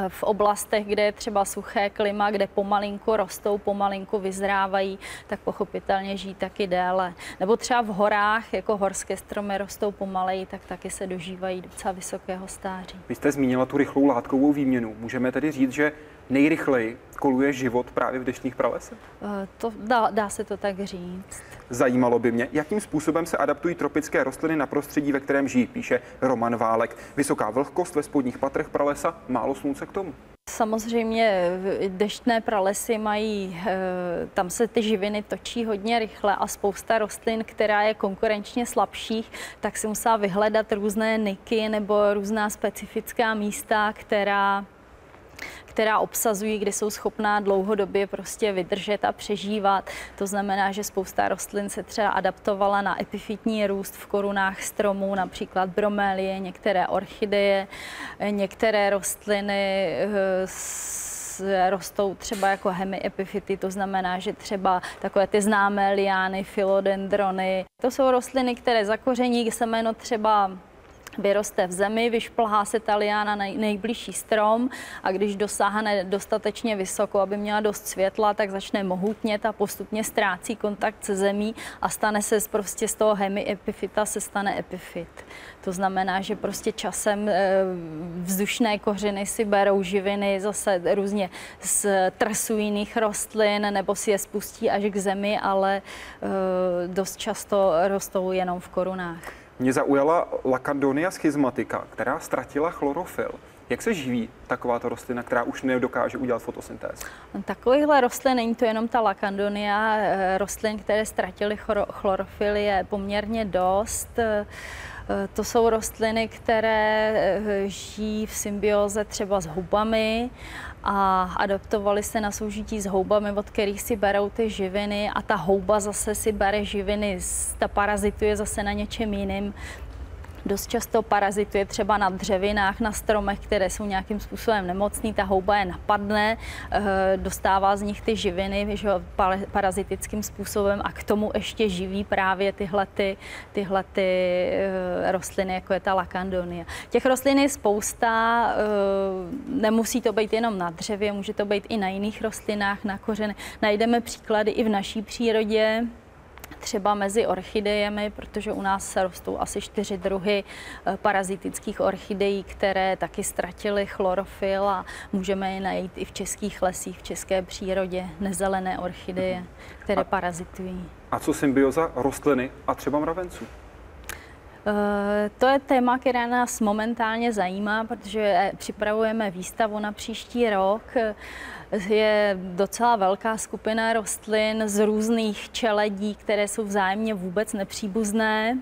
[0.08, 6.36] v oblastech, kde je třeba suché klima, kde pomalinku rostou, pomalinku vyzrávají, tak pochopitelně žijí
[6.36, 7.14] taky déle.
[7.40, 12.48] Nebo třeba v horách, jako horské stromy rostou pomaleji, tak taky se dožívají docela vysokého
[12.48, 13.00] stáří.
[13.10, 14.96] Vy jste zmínila tu rychlou látkovou výměnu.
[15.00, 15.92] Můžeme tedy říct, že
[16.30, 18.98] nejrychleji koluje život právě v deštních pralesech?
[19.22, 21.44] Eh, to dá, dá se to tak říct.
[21.70, 26.02] Zajímalo by mě, jakým způsobem se adaptují tropické rostliny na prostředí, ve kterém žijí, píše
[26.22, 26.98] Roman Válek.
[27.18, 30.14] Vysoká vlhkost ve spodních patrech pralesa, málo slunce k tomu.
[30.50, 31.52] Samozřejmě
[31.88, 37.82] deštné pralesy mají, eh, tam se ty živiny točí hodně rychle a spousta rostlin, která
[37.82, 44.66] je konkurenčně slabších, tak si musela vyhledat různé niky nebo různá specifická místa, která
[45.66, 49.90] která obsazují, kde jsou schopná dlouhodobě prostě vydržet a přežívat.
[50.18, 55.70] To znamená, že spousta rostlin se třeba adaptovala na epifitní růst v korunách stromů, například
[55.70, 57.68] bromélie, některé orchideje,
[58.30, 66.44] některé rostliny eh, rostou třeba jako hemiepifity, to znamená, že třeba takové ty známé liány,
[66.44, 67.66] filodendrony.
[67.82, 70.52] To jsou rostliny, které zakoření semeno třeba
[71.20, 74.70] vyroste v zemi, vyšplhá se ta liána na nejbližší strom
[75.04, 80.56] a když dosáhne dostatečně vysoko, aby měla dost světla, tak začne mohutnět a postupně ztrácí
[80.56, 85.26] kontakt se zemí a stane se prostě z toho hemiepifita se stane epifit.
[85.62, 87.64] To znamená, že prostě časem eh,
[88.22, 91.30] vzdušné kořeny si berou živiny zase různě
[91.62, 97.72] z trsu jiných rostlin nebo si je spustí až k zemi, ale eh, dost často
[97.88, 99.39] rostou jenom v korunách.
[99.60, 103.32] Mě zaujala Lacandonia schizmatica, která ztratila chlorofil.
[103.70, 107.06] Jak se živí takováto rostlina, která už nedokáže udělat fotosyntézu?
[107.46, 111.58] Takovýchhle rostlin, není to jenom ta Lacandonia, eh, rostlin, které ztratily
[111.92, 114.10] chlorofil, je poměrně dost.
[115.12, 120.30] Eh, to jsou rostliny, které eh, žijí v symbioze třeba s hubami
[120.84, 125.36] a adaptovali se na soužití s houbami, od kterých si berou ty živiny a ta
[125.36, 127.20] houba zase si bere živiny,
[127.60, 129.54] ta parazituje zase na něčem jiným
[130.50, 135.58] dost často parazituje třeba na dřevinách, na stromech, které jsou nějakým způsobem nemocný, ta houba
[135.58, 136.38] je napadne,
[136.72, 136.82] eh,
[137.18, 138.90] dostává z nich ty živiny že,
[139.52, 143.18] parazitickým způsobem a k tomu ještě živí právě tyhle, ty,
[143.52, 144.10] tyhle ty
[144.52, 146.66] eh, rostliny, jako je ta lakandonia.
[146.90, 148.12] Těch rostlin je spousta,
[148.54, 148.66] eh,
[149.62, 153.36] nemusí to být jenom na dřevě, může to být i na jiných rostlinách, na kořeny.
[153.62, 155.86] Najdeme příklady i v naší přírodě,
[156.60, 160.44] třeba mezi orchidejemi, protože u nás se rostou asi čtyři druhy
[160.86, 167.00] eh, parazitických orchidejí, které taky ztratily chlorofil a můžeme je najít i v českých lesích,
[167.00, 169.44] v české přírodě, nezelené orchideje,
[169.80, 170.90] které parazitují.
[171.12, 173.46] A co symbioza rostliny a třeba mravenců?
[174.68, 180.82] Eh, to je téma, které nás momentálně zajímá, protože připravujeme výstavu na příští rok.
[181.72, 188.58] Je docela velká skupina rostlin z různých čeledí, které jsou vzájemně vůbec nepříbuzné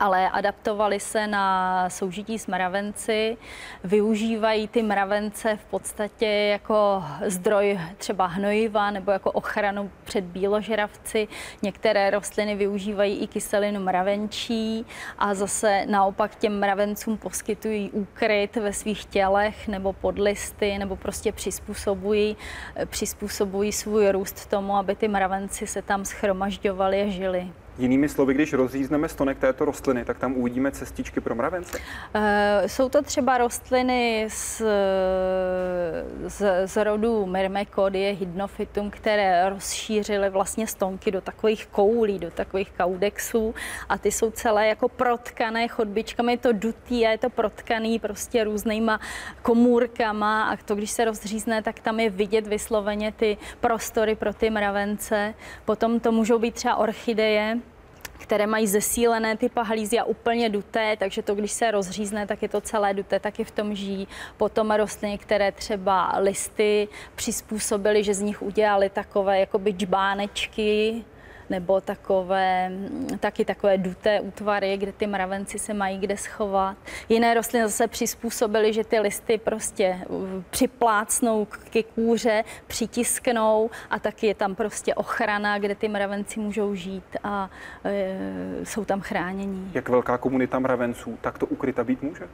[0.00, 3.36] ale adaptovali se na soužití s mravenci,
[3.84, 11.28] využívají ty mravence v podstatě jako zdroj třeba hnojiva nebo jako ochranu před bíložravci.
[11.62, 14.86] Některé rostliny využívají i kyselinu mravenčí
[15.18, 22.36] a zase naopak těm mravencům poskytují úkryt ve svých tělech nebo podlisty nebo prostě přizpůsobují,
[22.86, 27.52] přizpůsobují svůj růst tomu, aby ty mravenci se tam schromažďovali a žili.
[27.78, 31.78] Jinými slovy, když rozřízneme stonek této rostliny, tak tam uvidíme cestičky pro mravence?
[31.78, 32.22] Uh,
[32.66, 34.62] jsou to třeba rostliny z,
[36.26, 43.54] z, z rodu Myrmecodie hydnophytum, které rozšířily vlastně stonky do takových koulí, do takových kaudexů
[43.88, 48.44] a ty jsou celé jako protkané chodbičkami, je to dutý a je to protkaný prostě
[48.44, 49.00] různýma
[49.42, 54.50] komůrkama a to, když se rozřízne, tak tam je vidět vysloveně ty prostory pro ty
[54.50, 55.34] mravence.
[55.64, 57.58] Potom to můžou být třeba orchideje,
[58.18, 62.48] které mají zesílené ty pahlízy a úplně duté, takže to, když se rozřízne, tak je
[62.48, 64.08] to celé duté, taky v tom žijí.
[64.36, 71.04] Potom rostliny, které třeba listy přizpůsobily, že z nich udělali takové jakoby džbánečky,
[71.50, 72.72] nebo takové,
[73.20, 76.76] taky takové duté útvary, kde ty mravenci se mají kde schovat.
[77.08, 80.00] Jiné rostliny zase přizpůsobily, že ty listy prostě
[80.50, 87.16] připlácnou ke kůře, přitisknou a taky je tam prostě ochrana, kde ty mravenci můžou žít
[87.24, 87.50] a
[87.84, 88.16] e,
[88.64, 89.70] jsou tam chránění.
[89.74, 92.28] Jak velká komunita mravenců tak to ukryta být může?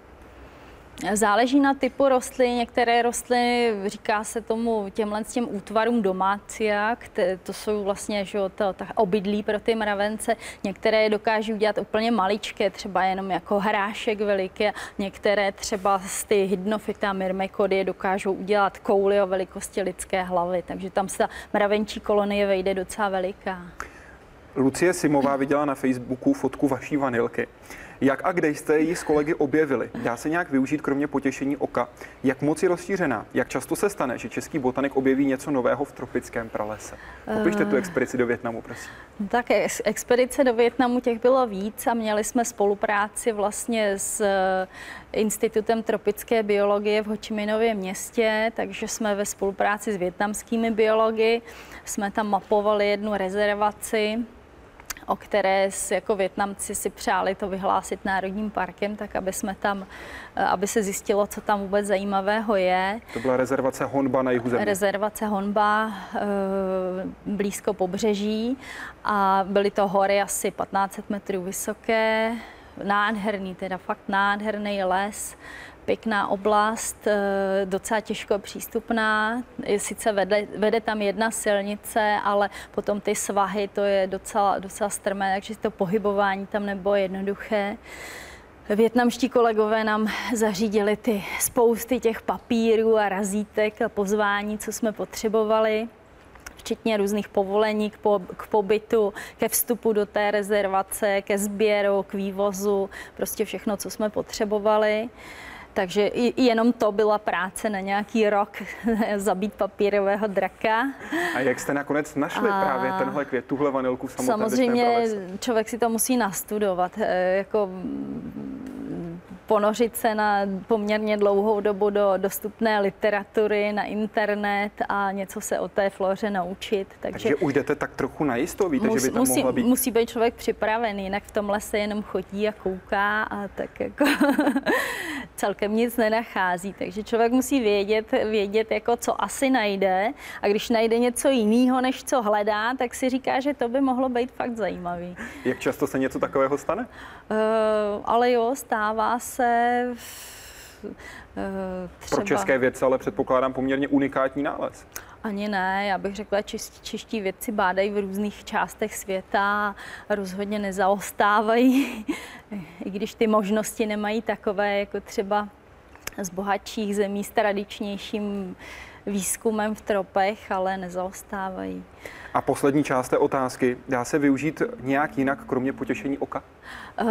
[1.12, 2.56] Záleží na typu rostlin.
[2.56, 6.96] Některé rostliny, říká se tomu těmhle s těm útvarům domácia,
[7.42, 10.36] to jsou vlastně že, to, to obydlí pro ty mravence.
[10.64, 14.72] Některé dokáží udělat úplně maličké, třeba jenom jako hrášek veliké.
[14.98, 21.08] Některé třeba z ty hydnofita myrmekody dokážou udělat kouly o velikosti lidské hlavy, takže tam
[21.08, 23.62] se ta mravenčí kolonie vejde docela veliká.
[24.56, 27.46] Lucie Simová viděla na Facebooku fotku vaší vanilky.
[28.00, 29.90] Jak a kde jste ji s kolegy objevili?
[29.94, 31.88] Dá se nějak využít kromě potěšení oka?
[32.24, 33.26] Jak moc je rozšířená?
[33.34, 36.96] Jak často se stane, že český botanik objeví něco nového v tropickém pralese?
[37.38, 38.92] Popište tu expedici do Větnamu, prosím.
[39.28, 39.46] Tak
[39.84, 44.66] expedice do Větnamu těch bylo víc a měli jsme spolupráci vlastně s eh,
[45.12, 51.42] Institutem tropické biologie v Hočiminově městě, takže jsme ve spolupráci s větnamskými biology
[51.84, 54.18] jsme tam mapovali jednu rezervaci
[55.10, 59.86] o které si jako Větnamci si přáli to vyhlásit národním parkem, tak aby jsme tam,
[60.36, 63.00] eh, aby se zjistilo, co tam vůbec zajímavého je.
[63.12, 64.64] To byla rezervace Honba na jihu země.
[64.64, 66.20] Rezervace Honba eh,
[67.26, 68.58] blízko pobřeží
[69.04, 72.32] a byly to hory asi 1500 metrů vysoké,
[72.84, 75.36] nádherný, teda fakt nádherný les,
[75.90, 79.42] pěkná oblast, eh, docela těžko přístupná.
[79.76, 85.34] Sice vede, vede tam jedna silnice, ale potom ty svahy, to je docela, docela strmé,
[85.34, 87.76] takže to pohybování tam nebylo jednoduché.
[88.68, 95.88] Větnamští kolegové nám zařídili ty spousty těch papírů a razítek a pozvání, co jsme potřebovali
[96.56, 102.14] včetně různých povolení k, po, k pobytu, ke vstupu do té rezervace, ke sběru, k
[102.14, 105.08] vývozu, prostě všechno, co jsme potřebovali.
[105.74, 108.62] Takže i, jenom to byla práce na nějaký rok
[109.16, 110.92] zabít papírového draka.
[111.36, 112.60] A jak jste nakonec našli a...
[112.60, 115.06] právě tenhle květ, tuhle vanilku v Samozřejmě
[115.40, 116.92] člověk si to musí nastudovat.
[116.98, 117.68] E, jako
[119.50, 125.68] ponořit se na poměrně dlouhou dobu do dostupné literatury na internet a něco se o
[125.68, 126.88] té floře naučit.
[127.00, 129.52] Takže, Takže už jdete tak trochu na jisto, víte, mus, že by tam musí, mohla
[129.52, 129.66] být?
[129.66, 134.04] Musí být člověk připravený, jinak v tom lese jenom chodí a kouká a tak jako
[135.36, 136.74] celkem nic nenachází.
[136.78, 142.04] Takže člověk musí vědět, vědět jako co asi najde a když najde něco jiného, než
[142.04, 145.16] co hledá, tak si říká, že to by mohlo být fakt zajímavý.
[145.44, 146.86] Jak často se něco takového stane?
[147.30, 147.36] Uh,
[148.04, 149.39] ale jo, stává se
[149.92, 149.96] uh,
[151.98, 152.16] třeba...
[152.16, 154.86] Pro české vědce ale předpokládám poměrně unikátní nález.
[155.24, 159.74] Ani ne, já bych řekla, že čeští vědci bádají v různých částech světa
[160.08, 162.06] a rozhodně nezaostávají,
[162.84, 165.48] i když ty možnosti nemají takové, jako třeba
[166.18, 168.56] z bohatších zemí s tradičnějším
[169.06, 171.84] výzkumem v tropech, ale nezaostávají.
[172.34, 176.42] A poslední část té otázky, dá se využít nějak jinak, kromě potěšení oka?
[177.00, 177.08] Uh,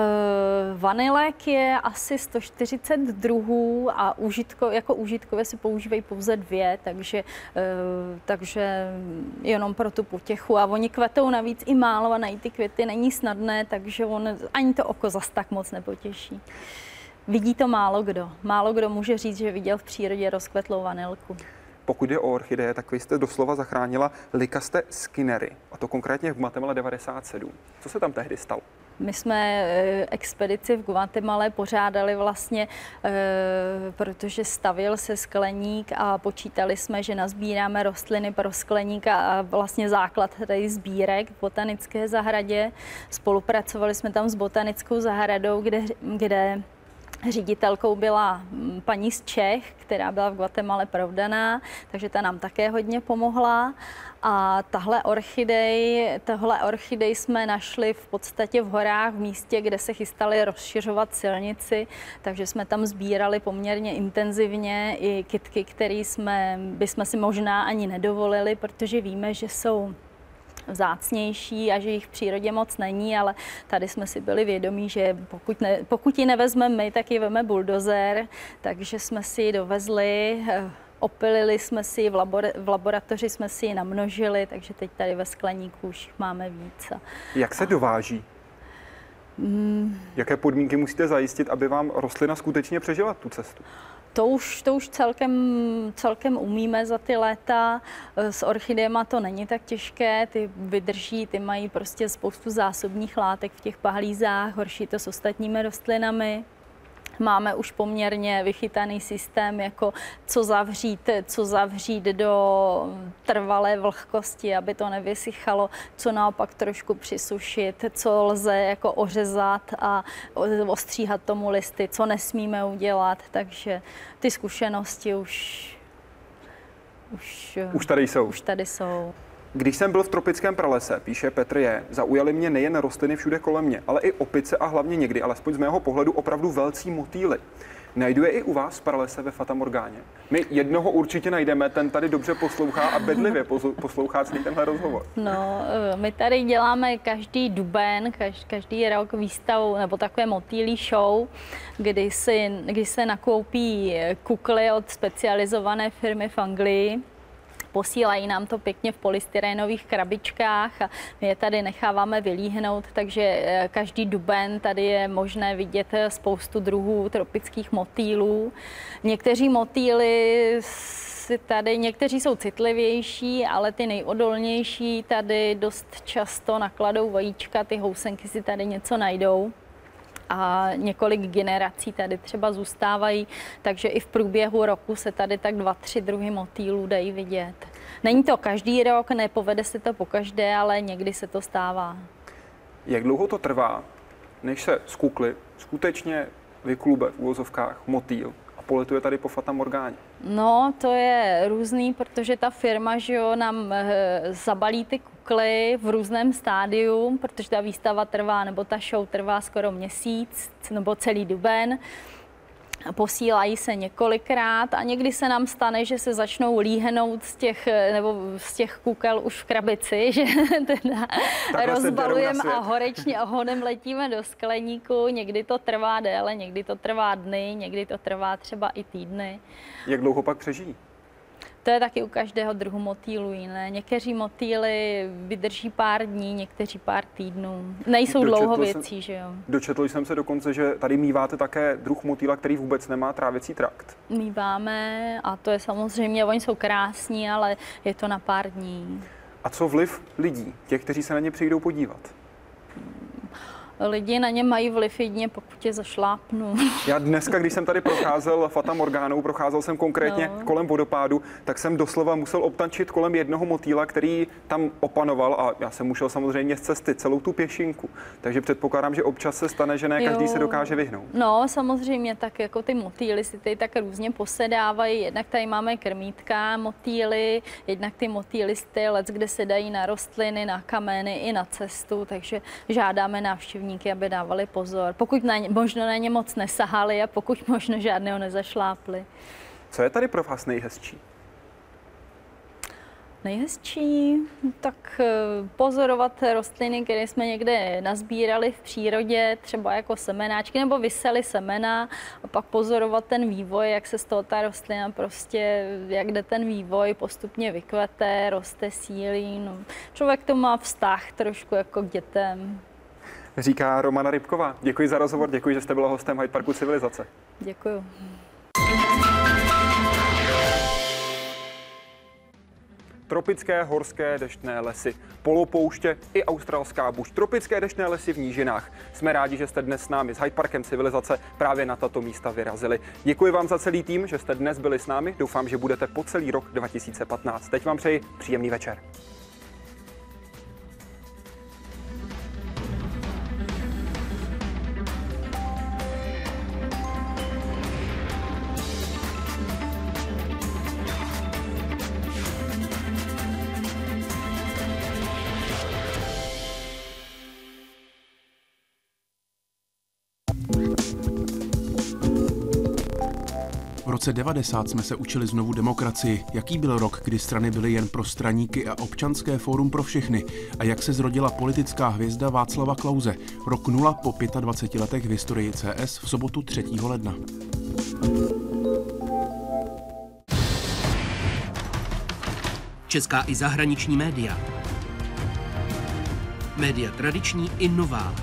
[0.76, 8.20] vanilek je asi 140 druhů a užitko, jako užitkové se používají pouze dvě, takže, uh,
[8.26, 8.88] takže
[9.42, 10.58] jenom pro tu potěchu.
[10.58, 14.74] A oni kvetou navíc i málo a najít ty květy není snadné, takže on ani
[14.74, 16.42] to oko zas tak moc nepotěší.
[17.28, 18.32] Vidí to málo kdo.
[18.44, 21.38] Málo kdo může říct, že viděl v přírodě rozkvetlou vanilku.
[21.90, 26.38] Pokud je o orchideje, tak vy jste doslova zachránila likaste Skinnery, a to konkrétně v
[26.38, 27.52] Guatemala 97.
[27.82, 28.62] Co se tam tehdy stalo?
[29.00, 32.68] My jsme eh, expedici v Guatemala pořádali vlastně,
[33.04, 33.12] eh,
[33.92, 40.32] protože stavil se skleník a počítali jsme, že nazbíráme rostliny pro skleník a vlastně základ
[40.48, 42.72] tady sbírek v botanické zahradě.
[43.10, 46.62] Spolupracovali jsme tam s botanickou zahradou, kde, kde
[47.30, 51.61] Ředitelkou byla mm, paní z Čech, která byla v Guatemala provdaná,
[51.91, 53.74] takže ta nám také hodně pomohla.
[54.22, 59.93] A tahle orchidej, tahle orchidej jsme našli v podstatě v horách, v místě, kde se
[59.93, 61.88] chystali rozšiřovat silnici,
[62.22, 68.55] takže jsme tam sbírali poměrně intenzivně i kitky, které jsme, bychom si možná ani nedovolili,
[68.55, 69.93] protože víme, že jsou
[70.70, 73.36] vzácnější a že jich v přírodě moc není, ale
[73.67, 77.43] tady jsme si byli vědomí, že pokud, ne, pokud ji nevezmeme my, tak ji veme
[77.43, 78.28] buldozer,
[78.61, 83.49] takže jsme si ji dovezli, eh, opilili jsme si ji, v, labor, v laboratoři jsme
[83.49, 86.91] si ji namnožili, takže teď tady ve skleníku už máme víc.
[87.36, 88.24] Jak se dováží?
[89.39, 89.99] Hmm.
[90.15, 93.63] Jaké podmínky musíte zajistit, aby vám rostlina skutečně přežila tu cestu?
[94.14, 95.34] To už, to už celkem,
[95.95, 97.82] celkem umíme za ty léta.
[98.18, 103.62] S orchideema to není tak těžké, ty vydrží, ty mají prostě spoustu zásobních látek v
[103.62, 106.45] těch pahlízách, horší to s ostatními rostlinami.
[107.20, 109.93] Máme už poměrně vychytaný systém, jako
[110.26, 112.95] co zavřít, co zavřít do
[113.26, 120.03] trvalé vlhkosti, aby to nevysychalo, co naopak trošku přisušit, co lze jako ořezat a
[120.67, 123.24] ostříhat tomu listy, co nesmíme udělat.
[123.32, 123.82] Takže
[124.20, 125.65] ty zkušenosti už
[127.11, 128.26] už, už tady jsou.
[128.26, 129.13] Už tady jsou.
[129.54, 133.66] Když jsem byl v tropickém pralese, píše Petr je, zaujaly mě nejen rostliny všude kolem
[133.66, 137.38] mě, ale i opice a hlavně někdy, alespoň z mého pohledu, opravdu velcí motýly.
[137.95, 139.97] Najdu je i u vás v pralese ve Fatamorgáně.
[140.32, 143.43] My jednoho určitě najdeme, ten tady dobře poslouchá a bedlivě
[143.82, 145.06] poslouchá celý tenhle rozhovor.
[145.16, 145.62] No,
[145.93, 148.12] eh, my tady děláme každý duben,
[148.47, 151.28] každý rok výstavu nebo takové motýlí show,
[151.78, 157.00] kdy, si, kdy se nakoupí kukly od specializované firmy v Anglii
[157.72, 160.89] posílají nám to pěkně v polystyrénových krabičkách a
[161.22, 166.59] my je tady necháváme vylíhnout, takže eh, každý duben tady je možné vidět eh, spoustu
[166.59, 168.53] druhů tropických motýlů.
[169.03, 170.57] Někteří motýly
[171.30, 178.28] si tady, někteří jsou citlivější, ale ty nejodolnější tady dost často nakladou vajíčka, ty housenky
[178.28, 179.51] si tady něco najdou
[180.30, 183.27] a několik generací tady třeba zůstávají,
[183.61, 187.55] takže i v průběhu roku se tady tak dva, tři druhy motýlů dají vidět.
[188.03, 191.97] Není to každý rok, nepovede se to po každé, ale někdy se to stává.
[192.86, 193.84] Jak dlouho to trvá,
[194.43, 194.97] než se z
[195.57, 196.27] skutečně
[196.65, 199.95] vyklube v úvozovkách motýl a poletuje tady po Fata Morgáně?
[200.24, 205.89] No, to je různý, protože ta firma, že jo, nám e, zabalí ty kukly v
[205.89, 211.80] různém stádiu, protože ta výstava trvá, nebo ta show trvá skoro měsíc, nebo celý duben
[212.95, 218.15] posílají se několikrát a někdy se nám stane, že se začnou líhnout z těch, nebo
[218.38, 220.23] z těch kukel už v krabici, že
[220.67, 221.07] teda
[221.65, 225.07] rozbalujeme a horečně ohonem letíme do skleníku.
[225.07, 229.39] Někdy to trvá déle, někdy to trvá dny, někdy to trvá třeba i týdny.
[229.88, 230.75] Jak dlouho pak přežijí?
[231.70, 233.70] To je taky u každého druhu motýlu jiné.
[233.70, 237.76] Někteří motýly vydrží pár dní, někteří pár týdnů.
[237.88, 239.30] Nejsou dočetl dlouho věcí, jsem, že jo.
[239.49, 243.97] Dočetl jsem se dokonce, že tady míváte také druh motýla, který vůbec nemá trávicí trakt.
[244.09, 249.03] Míváme a to je samozřejmě, oni jsou krásní, ale je to na pár dní.
[249.43, 252.18] A co vliv lidí, těch, kteří se na ně přijdou podívat?
[253.80, 256.55] Lidi na ně mají vliv jedině, pokud je zašlápnu.
[256.88, 260.45] Já dneska, když jsem tady procházel Fata Morgánou, procházel jsem konkrétně no.
[260.45, 265.71] kolem vodopádu, tak jsem doslova musel obtančit kolem jednoho motýla, který tam opanoval a já
[265.71, 267.89] jsem musel samozřejmě z cesty celou tu pěšinku.
[268.21, 270.32] Takže předpokládám, že občas se stane, že ne každý jo.
[270.32, 271.05] se dokáže vyhnout.
[271.13, 275.01] No, samozřejmě, tak jako ty motýly si tady tak různě posedávají.
[275.01, 280.45] Jednak tady máme krmítka motýly, jednak ty motýly z let, kde se dají na rostliny,
[280.45, 284.93] na kameny i na cestu, takže žádáme návštěvníky návštěvníky, aby dávali pozor.
[284.93, 289.05] Pokud na ně, možno na ně moc nesahali a pokud možno žádného nezašlápli.
[289.72, 290.97] Co je tady pro vás nejhezčí?
[293.24, 294.17] Nejhezčí,
[294.59, 301.24] tak eh, pozorovat rostliny, které jsme někde nazbírali v přírodě, třeba jako semenáčky nebo vysely
[301.24, 301.89] semena
[302.24, 306.47] a pak pozorovat ten vývoj, jak se z toho ta rostlina prostě, jak jde ten
[306.47, 309.39] vývoj, postupně vykvete, roste, sílí.
[309.39, 309.57] No.
[309.93, 312.61] Člověk to má vztah trošku jako k dětem.
[313.38, 314.55] Říká Romana Rybková.
[314.61, 317.07] Děkuji za rozhovor, děkuji, že jste byla hostem Hyde Parku Civilizace.
[317.39, 317.84] Děkuji.
[323.09, 328.71] tropické horské deštné lesy, polopouště i australská buš, tropické deštné lesy v nížinách.
[328.93, 332.32] Jsme rádi, že jste dnes s námi s Hyde Parkem Civilizace právě na tato místa
[332.32, 332.80] vyrazili.
[333.03, 335.15] Děkuji vám za celý tým, že jste dnes byli s námi.
[335.19, 337.49] Doufám, že budete po celý rok 2015.
[337.49, 338.77] Teď vám přeji příjemný večer.
[364.00, 366.24] Roce 90 jsme se učili znovu demokracii.
[366.34, 370.26] Jaký byl rok, kdy strany byly jen pro straníky a občanské fórum pro všechny?
[370.60, 373.16] A jak se zrodila politická hvězda Václava Klauze?
[373.47, 376.64] Rok nula po 25 letech v historii CS v sobotu 3.
[376.82, 377.16] ledna.
[382.88, 384.38] Česká i zahraniční média.
[386.58, 388.14] Média tradiční i nová